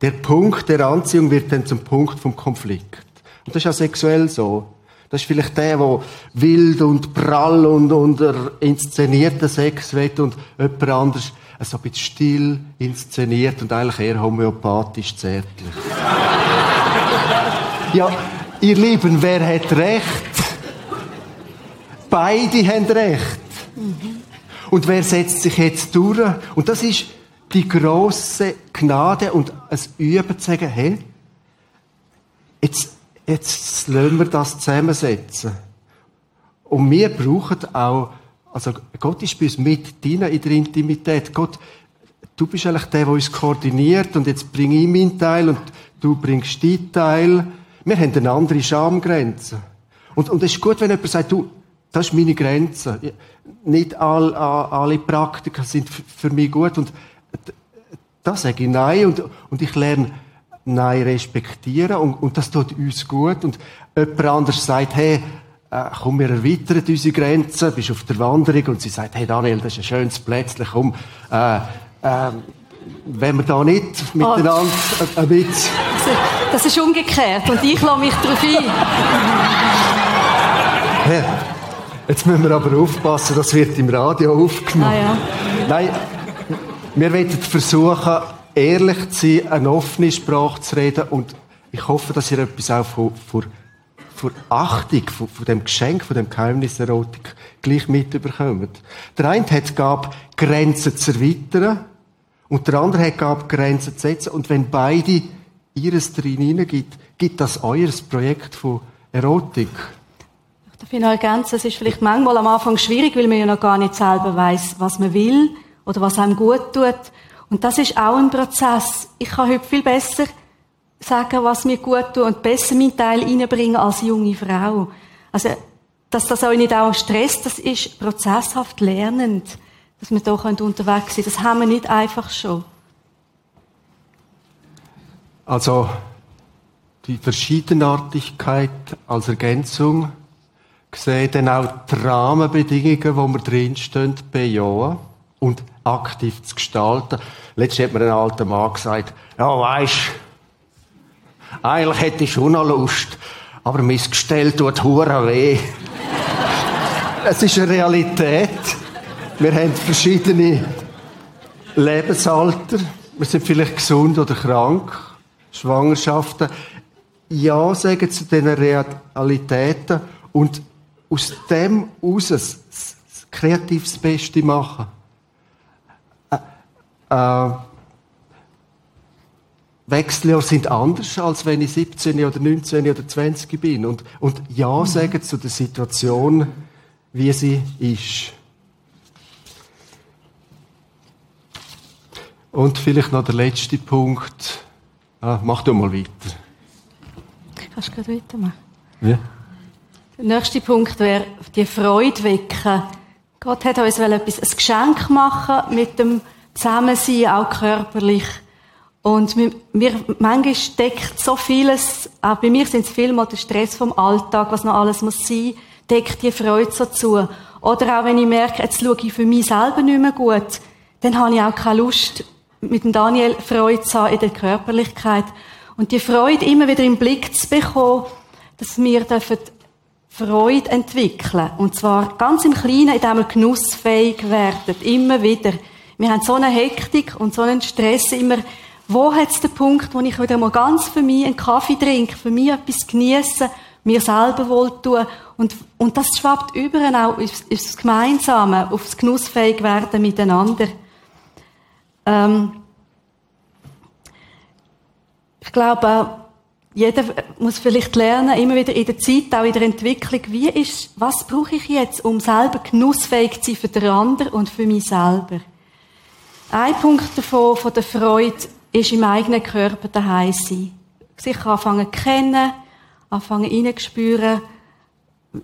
Der 0.00 0.10
Punkt 0.10 0.68
der 0.68 0.86
Anziehung 0.86 1.30
wird 1.30 1.50
dann 1.50 1.64
zum 1.64 1.78
Punkt 1.78 2.20
vom 2.20 2.36
Konflikt. 2.36 3.06
Und 3.46 3.54
das 3.54 3.64
ist 3.64 3.70
auch 3.70 3.78
sexuell 3.78 4.28
so. 4.28 4.66
Das 5.08 5.22
ist 5.22 5.26
vielleicht 5.26 5.56
der, 5.56 5.76
der 5.76 6.00
wild 6.34 6.82
und 6.82 7.14
prall 7.14 7.64
und 7.64 7.92
unter 7.92 8.52
inszenierten 8.60 9.48
Sex 9.48 9.94
will 9.94 10.10
und 10.18 10.36
jemand 10.58 10.90
anderes 10.90 11.32
so 11.60 11.78
ein 11.78 11.82
bisschen 11.82 11.94
still 11.94 12.60
inszeniert 12.78 13.62
und 13.62 13.72
eigentlich 13.72 14.00
eher 14.00 14.20
homöopathisch 14.20 15.16
zärtlich. 15.16 15.74
ja, 17.94 18.10
ihr 18.60 18.76
Lieben, 18.76 19.22
wer 19.22 19.46
hat 19.46 19.72
recht? 19.72 20.04
Beide 22.10 22.68
haben 22.68 22.86
recht. 22.86 23.40
Und 24.70 24.86
wer 24.88 25.02
setzt 25.02 25.42
sich 25.42 25.58
jetzt 25.58 25.94
durch? 25.94 26.20
Und 26.54 26.68
das 26.68 26.82
ist 26.82 27.06
die 27.52 27.68
große 27.68 28.54
Gnade 28.72 29.32
und 29.32 29.52
es 29.70 29.90
Üben 29.98 30.38
zu 30.38 30.44
sagen, 30.44 30.68
hey, 30.68 30.98
jetzt, 32.60 32.92
jetzt 33.26 33.88
lassen 33.88 34.18
wir 34.18 34.26
das 34.26 34.58
zusammensetzen. 34.58 35.52
Und 36.64 36.90
wir 36.90 37.08
brauchen 37.10 37.74
auch, 37.74 38.10
also 38.52 38.72
Gott 38.98 39.22
ist 39.22 39.38
bei 39.38 39.46
uns 39.46 39.58
mit 39.58 40.04
deiner 40.04 40.28
in 40.28 40.40
der 40.40 40.52
Intimität. 40.52 41.32
Gott, 41.32 41.58
du 42.36 42.46
bist 42.46 42.66
eigentlich 42.66 42.84
der, 42.86 43.04
der 43.04 43.12
uns 43.12 43.30
koordiniert 43.30 44.16
und 44.16 44.26
jetzt 44.26 44.52
bringe 44.52 44.76
ich 44.76 44.88
meinen 44.88 45.18
Teil 45.18 45.50
und 45.50 45.60
du 46.00 46.16
bringst 46.16 46.62
deinen 46.62 46.90
Teil. 46.90 47.46
Wir 47.84 47.96
haben 47.96 48.12
eine 48.14 48.30
andere 48.30 48.62
Schamgrenze. 48.62 49.60
Und, 50.14 50.30
und 50.30 50.42
es 50.42 50.52
ist 50.52 50.60
gut, 50.60 50.80
wenn 50.80 50.90
jemand 50.90 51.08
sagt, 51.08 51.30
du, 51.30 51.50
das 51.92 52.08
ist 52.08 52.14
meine 52.14 52.34
Grenze. 52.34 52.98
Nicht 53.64 53.94
alle, 53.96 54.36
alle 54.36 54.98
Praktiken 54.98 55.64
sind 55.64 55.88
für 55.88 56.30
mich 56.30 56.50
gut. 56.50 56.78
Und 56.78 56.92
da 58.22 58.36
sage 58.36 58.64
ich 58.64 58.70
Nein. 58.70 59.06
Und, 59.06 59.24
und 59.50 59.62
ich 59.62 59.74
lerne 59.74 60.10
Nein 60.64 61.02
respektieren. 61.02 61.96
Und, 61.96 62.14
und 62.14 62.36
das 62.36 62.50
tut 62.50 62.76
uns 62.78 63.06
gut. 63.06 63.44
Und 63.44 63.58
jemand 63.96 64.24
anderes 64.24 64.64
sagt, 64.64 64.94
hey, 64.96 65.22
äh, 65.70 65.84
komm, 66.00 66.18
wir 66.18 66.30
erweitern 66.30 66.82
unsere 66.86 67.12
Grenzen, 67.12 67.72
bist 67.72 67.90
auf 67.90 68.04
der 68.04 68.18
Wanderung. 68.18 68.64
Und 68.66 68.80
sie 68.80 68.88
sagt, 68.88 69.14
hey 69.14 69.26
Daniel, 69.26 69.58
das 69.58 69.72
ist 69.72 69.78
ein 69.78 69.84
schönes 69.84 70.18
Plätzchen, 70.18 70.66
komm, 70.70 70.94
äh, 71.30 71.56
äh, 71.56 71.60
wenn 73.04 73.36
wir 73.36 73.44
da 73.44 73.64
nicht 73.64 74.14
miteinander 74.14 74.62
oh. 74.62 75.20
ein 75.20 75.28
bisschen... 75.28 75.72
Das 76.52 76.64
ist 76.64 76.78
umgekehrt 76.78 77.50
und 77.50 77.62
ich 77.64 77.82
lasse 77.82 78.00
mich 78.00 78.14
darauf 78.14 78.42
ein. 81.08 81.55
Jetzt 82.08 82.24
müssen 82.24 82.44
wir 82.44 82.52
aber 82.52 82.78
aufpassen, 82.78 83.34
das 83.34 83.52
wird 83.52 83.76
im 83.78 83.88
Radio 83.88 84.44
aufgenommen. 84.44 84.92
Ah, 84.92 84.96
ja. 84.96 85.18
Nein, 85.68 85.88
wir 86.94 87.12
werden 87.12 87.30
versuchen, 87.30 88.18
ehrlich 88.54 89.10
zu 89.10 89.26
sein, 89.26 89.52
eine 89.52 89.70
offene 89.70 90.12
Sprache 90.12 90.60
zu 90.60 90.76
reden 90.76 91.08
und 91.10 91.34
ich 91.72 91.88
hoffe, 91.88 92.12
dass 92.12 92.30
ihr 92.30 92.38
etwas 92.38 92.70
auch 92.70 92.86
von, 92.86 93.12
von, 93.14 93.46
von 94.14 94.30
Achtung, 94.48 95.10
von, 95.10 95.26
von 95.26 95.44
dem 95.46 95.64
Geschenk, 95.64 96.04
von 96.04 96.14
dem 96.14 96.30
Geheimnis 96.30 96.78
Erotik 96.78 97.34
gleich 97.60 97.88
mitbekommt. 97.88 98.80
Der 99.18 99.28
eine 99.28 99.50
hat 99.50 99.74
gab, 99.74 100.14
Grenzen 100.36 100.96
zu 100.96 101.10
erweitern 101.10 101.86
und 102.48 102.68
der 102.68 102.74
andere 102.74 103.04
hat 103.04 103.18
gab, 103.18 103.48
Grenzen 103.48 103.94
zu 103.94 104.00
setzen 104.00 104.30
und 104.30 104.48
wenn 104.48 104.70
beide 104.70 105.22
ihres 105.74 106.12
drin 106.12 106.38
hineingibt, 106.38 106.96
gibt 107.18 107.40
das 107.40 107.64
euer 107.64 107.90
Projekt 108.08 108.54
von 108.54 108.80
Erotik. 109.10 109.68
Darf 110.78 110.92
ich 110.92 111.00
noch 111.00 111.08
ergänzen, 111.08 111.56
es 111.56 111.64
ist 111.64 111.76
vielleicht 111.76 112.02
manchmal 112.02 112.36
am 112.36 112.46
Anfang 112.46 112.76
schwierig, 112.76 113.16
weil 113.16 113.28
man 113.28 113.38
ja 113.38 113.46
noch 113.46 113.60
gar 113.60 113.78
nicht 113.78 113.94
selber 113.94 114.36
weiß, 114.36 114.76
was 114.78 114.98
man 114.98 115.14
will 115.14 115.50
oder 115.86 116.00
was 116.02 116.18
einem 116.18 116.36
gut 116.36 116.74
tut. 116.74 116.94
Und 117.48 117.64
das 117.64 117.78
ist 117.78 117.96
auch 117.96 118.16
ein 118.16 118.30
Prozess. 118.30 119.08
Ich 119.18 119.28
kann 119.28 119.48
heute 119.48 119.64
viel 119.64 119.82
besser 119.82 120.24
sagen, 121.00 121.44
was 121.44 121.64
mir 121.64 121.78
gut 121.78 122.12
tut 122.12 122.24
und 122.24 122.42
besser 122.42 122.74
meinen 122.74 122.96
Teil 122.96 123.22
reinbringen 123.22 123.76
als 123.76 124.02
junge 124.02 124.34
Frau. 124.34 124.88
Also, 125.32 125.50
dass 126.10 126.26
das 126.26 126.42
euch 126.42 126.58
nicht 126.58 126.74
auch 126.74 126.92
stresst, 126.92 127.46
das 127.46 127.58
ist 127.58 127.98
prozesshaft 127.98 128.80
lernend, 128.80 129.58
dass 130.00 130.10
wir 130.10 130.20
hier 130.20 130.60
unterwegs 130.62 131.14
sind. 131.14 131.26
Das 131.26 131.40
haben 131.40 131.60
wir 131.60 131.66
nicht 131.66 131.88
einfach 131.88 132.28
schon. 132.30 132.64
Also, 135.46 135.88
die 137.06 137.18
Verschiedenartigkeit 137.18 138.70
als 139.06 139.28
Ergänzung 139.28 140.10
sehe 140.94 141.28
dann 141.28 141.48
auch 141.48 141.66
die 141.90 141.96
Rahmenbedingungen, 141.96 143.16
wo 143.16 143.28
wir 143.28 143.40
drinstehen, 143.40 144.14
bejahen 144.30 144.98
und 145.38 145.62
aktiv 145.84 146.42
zu 146.42 146.54
gestalten. 146.54 147.18
Letztens 147.56 147.88
hat 147.88 147.94
mir 147.94 148.06
ein 148.06 148.12
alter 148.12 148.44
Mann 148.44 148.72
gesagt, 148.72 149.12
ja, 149.38 149.46
weisst, 149.46 150.12
eigentlich 151.62 152.00
hätte 152.00 152.24
ich 152.24 152.32
schon 152.32 152.52
noch 152.52 152.64
Lust, 152.66 153.18
aber 153.64 153.82
mein 153.82 153.98
Gestell 153.98 154.52
tut 154.52 154.82
hure 154.82 155.26
weh. 155.26 155.58
es 157.24 157.42
ist 157.42 157.58
eine 157.58 157.70
Realität. 157.70 158.50
Wir 159.38 159.52
haben 159.52 159.72
verschiedene 159.72 160.64
Lebensalter. 161.74 162.78
Wir 163.18 163.26
sind 163.26 163.46
vielleicht 163.46 163.76
gesund 163.76 164.18
oder 164.18 164.34
krank. 164.34 164.98
Schwangerschaften. 165.52 166.48
Ja 167.28 167.74
sagen 167.74 168.10
zu 168.10 168.24
diesen 168.24 168.48
Realitäten 168.48 170.00
und 170.32 170.62
aus 171.08 171.32
dem 171.48 171.88
das, 172.02 172.58
das 172.68 172.96
kreativ 173.30 173.98
Beste 174.00 174.42
machen. 174.42 174.86
Äh, 176.30 176.36
äh, 177.10 177.50
Wechseljahre 179.86 180.42
sind 180.42 180.66
anders, 180.66 181.16
als 181.18 181.46
wenn 181.46 181.60
ich 181.60 181.72
17 181.72 182.24
oder 182.24 182.40
19 182.40 182.90
oder 182.90 183.06
20 183.06 183.60
bin. 183.60 183.86
Und, 183.86 184.02
und 184.18 184.42
Ja 184.48 184.80
mhm. 184.80 184.86
sagen 184.86 185.22
zu 185.22 185.36
der 185.36 185.50
Situation, 185.50 186.48
wie 187.12 187.32
sie 187.32 187.62
ist. 187.78 188.32
Und 192.50 192.78
vielleicht 192.78 193.12
noch 193.12 193.24
der 193.24 193.34
letzte 193.34 193.78
Punkt. 193.78 194.64
Ah, 195.20 195.38
mach 195.42 195.62
du 195.62 195.74
mal 195.74 195.92
weiter. 195.92 196.08
Kannst 197.72 197.88
du 197.88 197.92
gerade 197.92 198.14
weitermachen? 198.14 198.54
Ja. 199.02 199.18
Der 200.18 200.24
nächste 200.24 200.62
Punkt 200.62 200.98
wäre 200.98 201.26
die 201.54 201.66
Freude 201.66 202.22
wecken. 202.24 202.82
Gott 203.38 203.66
hat 203.66 203.76
uns 203.76 203.98
etwas, 203.98 204.40
ein 204.40 204.56
Geschenk 204.56 205.10
machen 205.10 205.74
mit 205.74 205.98
dem 205.98 206.22
Zusammensein, 206.54 207.26
auch 207.26 207.50
körperlich. 207.50 208.24
Und 209.02 209.36
mir, 209.36 209.50
mir, 209.74 209.92
manchmal 210.18 210.54
steckt 210.54 211.20
so 211.20 211.36
vieles, 211.36 212.08
auch 212.22 212.36
bei 212.36 212.48
mir 212.48 212.64
sind 212.64 212.86
es 212.86 212.90
vielmal 212.90 213.26
der 213.26 213.36
Stress 213.36 213.74
vom 213.74 213.92
Alltag, 213.92 214.50
was 214.50 214.64
noch 214.64 214.72
alles 214.72 215.02
muss 215.02 215.28
sein, 215.28 215.52
deckt 215.90 216.22
die 216.22 216.32
Freude 216.32 216.72
so 216.72 216.86
zu. 216.86 217.28
Oder 217.60 218.00
auch 218.00 218.04
wenn 218.06 218.16
ich 218.16 218.26
merke, 218.26 218.62
jetzt 218.62 218.80
schaue 218.80 218.96
ich 219.02 219.12
für 219.12 219.26
mich 219.26 219.44
selber 219.44 219.82
nicht 219.82 220.00
mehr 220.00 220.12
gut, 220.12 220.60
dann 221.02 221.18
habe 221.18 221.34
ich 221.34 221.42
auch 221.42 221.54
keine 221.54 221.80
Lust, 221.80 222.24
mit 222.62 222.84
dem 222.84 222.92
Daniel 222.92 223.34
Freude 223.34 223.82
zu 223.82 223.98
haben 224.00 224.14
in 224.14 224.20
der 224.20 224.30
Körperlichkeit. 224.30 225.26
Und 225.76 225.92
die 225.92 226.00
Freude 226.00 226.46
immer 226.46 226.66
wieder 226.68 226.84
im 226.84 226.96
Blick 226.96 227.36
zu 227.36 227.46
bekommen, 227.48 228.06
dass 228.56 228.78
wir 228.78 229.02
dürfen 229.02 229.36
Freude 230.16 230.70
entwickeln. 230.70 231.50
Und 231.58 231.74
zwar 231.74 232.16
ganz 232.16 232.44
im 232.46 232.54
Kleinen, 232.54 232.94
indem 232.94 233.18
wir 233.18 233.24
genussfähig 233.24 234.30
werden. 234.30 234.74
Immer 234.80 235.22
wieder. 235.22 235.52
Wir 235.98 236.10
haben 236.10 236.22
so 236.22 236.34
eine 236.34 236.46
Hektik 236.46 237.16
und 237.18 237.34
so 237.34 237.42
einen 237.42 237.60
Stress 237.60 238.12
immer. 238.12 238.38
Wo 238.88 239.12
hat 239.12 239.30
es 239.30 239.40
den 239.40 239.50
Punkt, 239.50 239.92
wo 239.92 240.00
ich 240.00 240.18
wieder 240.18 240.38
mal 240.38 240.50
ganz 240.50 240.88
für 240.88 241.02
mich 241.02 241.26
einen 241.26 241.36
Kaffee 241.36 241.76
trinke, 241.76 242.16
für 242.16 242.30
mich 242.30 242.50
etwas 242.50 242.86
genieße, 242.86 243.50
mir 243.84 244.00
selber 244.00 244.48
wohl 244.48 244.80
tun. 244.80 245.06
Und, 245.36 245.54
und 245.76 245.96
das 245.96 246.08
schwappt 246.18 246.56
über 246.56 246.78
auch 246.78 247.18
aufs, 247.18 247.44
aufs 247.52 247.76
Gemeinsame, 247.76 248.72
aufs 248.72 248.96
genussfähig 248.96 249.62
werden 249.62 250.00
miteinander. 250.00 250.68
Ähm, 252.06 252.62
ich 255.40 255.52
glaube, 255.52 256.25
jeder 256.76 257.04
muss 257.38 257.58
vielleicht 257.58 257.96
lernen, 257.96 258.38
immer 258.38 258.54
wieder 258.54 258.76
in 258.76 258.84
der 258.84 258.98
Zeit, 258.98 259.34
auch 259.34 259.44
in 259.44 259.54
der 259.54 259.62
Entwicklung, 259.62 260.20
wie 260.28 260.50
ist, 260.50 260.90
was 260.96 261.26
brauche 261.26 261.56
ich 261.56 261.70
jetzt, 261.70 262.04
um 262.04 262.20
selber 262.20 262.58
genussfähig 262.70 263.40
zu 263.40 263.52
sein 263.52 263.56
für 263.56 263.68
den 263.68 263.88
anderen 263.88 264.34
und 264.34 264.50
für 264.50 264.66
mich 264.66 264.84
selber. 264.84 265.40
Ein 266.50 266.74
Punkt 266.74 267.16
davon, 267.16 267.56
von 267.56 267.72
der 267.72 267.82
Freude, 267.82 268.36
ist 268.72 268.92
im 268.92 269.04
eigenen 269.04 269.42
Körper 269.42 269.88
daheim 269.88 270.34
sein. 270.34 270.72
Sich 271.16 271.46
anfangen 271.46 271.86
zu 271.86 271.98
kennen, 271.98 272.52
anfangen 273.08 273.50
reinzuspüren, 273.50 274.42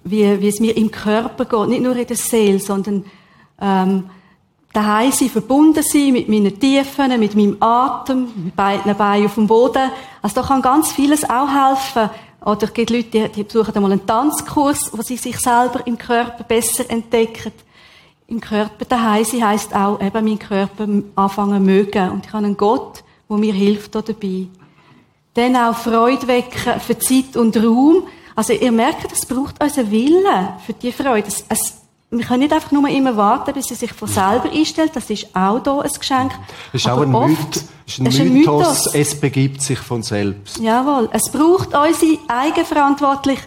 wie, 0.05 0.39
wie 0.39 0.49
es 0.49 0.61
mir 0.61 0.77
im 0.77 0.91
Körper 0.91 1.47
geht. 1.47 1.69
Nicht 1.71 1.83
nur 1.83 1.97
in 1.97 2.07
der 2.07 2.17
Seele, 2.17 2.59
sondern, 2.59 3.07
ähm, 3.59 4.11
daheim 4.73 5.13
sein, 5.13 5.29
verbunden 5.29 5.83
sein 5.83 6.13
mit 6.13 6.29
meinen 6.29 6.59
Tiefen, 6.59 7.21
mit 7.21 7.35
meinem 7.35 7.57
Atem, 7.61 8.29
mit 8.45 8.57
beiden 8.57 8.97
Beinen 8.97 9.27
auf 9.27 9.35
dem 9.35 9.47
Boden. 9.47 9.91
Also 10.23 10.41
da 10.41 10.47
kann 10.47 10.63
ganz 10.63 10.93
vieles 10.93 11.29
auch 11.29 11.49
helfen. 11.49 12.11
Oder 12.45 12.65
es 12.65 12.73
gibt 12.73 12.91
Leute, 12.91 13.09
die, 13.11 13.29
die 13.29 13.45
besuchen 13.45 13.75
einmal 13.75 13.93
einen 13.93 14.07
Tanzkurs, 14.07 14.91
wo 14.93 15.03
sie 15.03 15.17
sich 15.17 15.39
selber 15.39 15.87
im 15.87 15.97
Körper 15.97 16.43
besser 16.45 16.89
entdecken. 16.91 17.53
Im 18.27 18.41
Körper 18.41 18.85
daheim 18.85 19.25
sein 19.25 19.47
heisst 19.47 19.75
auch 19.75 20.01
eben 20.01 20.25
meinen 20.25 20.39
Körper 20.39 20.89
anfangen 21.15 21.65
mögen. 21.65 22.11
Und 22.11 22.27
ich 22.27 22.33
habe 22.33 22.45
einen 22.45 22.57
Gott, 22.57 23.05
der 23.29 23.37
mir 23.37 23.53
hilft 23.53 23.95
dabei. 23.95 24.49
Dann 25.35 25.57
auch 25.57 25.77
Freude 25.77 26.27
wecken 26.27 26.81
für 26.81 26.99
Zeit 26.99 27.37
und 27.37 27.57
Raum. 27.57 28.05
Also 28.35 28.55
ihr 28.55 28.73
merkt, 28.73 29.13
es 29.13 29.27
braucht 29.27 29.63
unseren 29.63 29.91
Willen 29.91 30.49
für 30.65 30.73
die 30.73 30.93
Freude. 30.93 31.29
Es, 31.29 31.45
es 31.49 31.82
wir 32.13 32.27
können 32.27 32.41
nicht 32.41 32.53
einfach 32.53 32.71
nur 32.73 32.87
immer 32.89 33.17
warten, 33.17 33.55
bis 33.55 33.67
sie 33.69 33.75
sich 33.75 33.93
von 33.93 34.07
selber 34.07 34.51
einstellt. 34.53 34.93
Das 34.95 35.09
ist 35.09 35.35
auch 35.35 35.63
hier 35.63 35.83
ein 35.83 35.91
Geschenk. 35.99 36.33
Das 36.73 36.83
ist 36.83 36.91
auch 36.91 37.01
ein, 37.01 37.11
Myth, 37.11 37.65
ist 37.87 37.99
ein, 37.99 38.07
ist 38.07 38.21
ein 38.21 38.33
Mythos. 38.35 38.59
Mythos. 38.59 38.95
Es 38.95 39.19
begibt 39.19 39.63
sich 39.63 39.79
von 39.79 40.03
selbst. 40.03 40.59
Jawohl. 40.59 41.09
Es 41.13 41.33
braucht 41.33 41.69
unsere 41.69 42.19
eigenverantwortlich. 42.29 43.39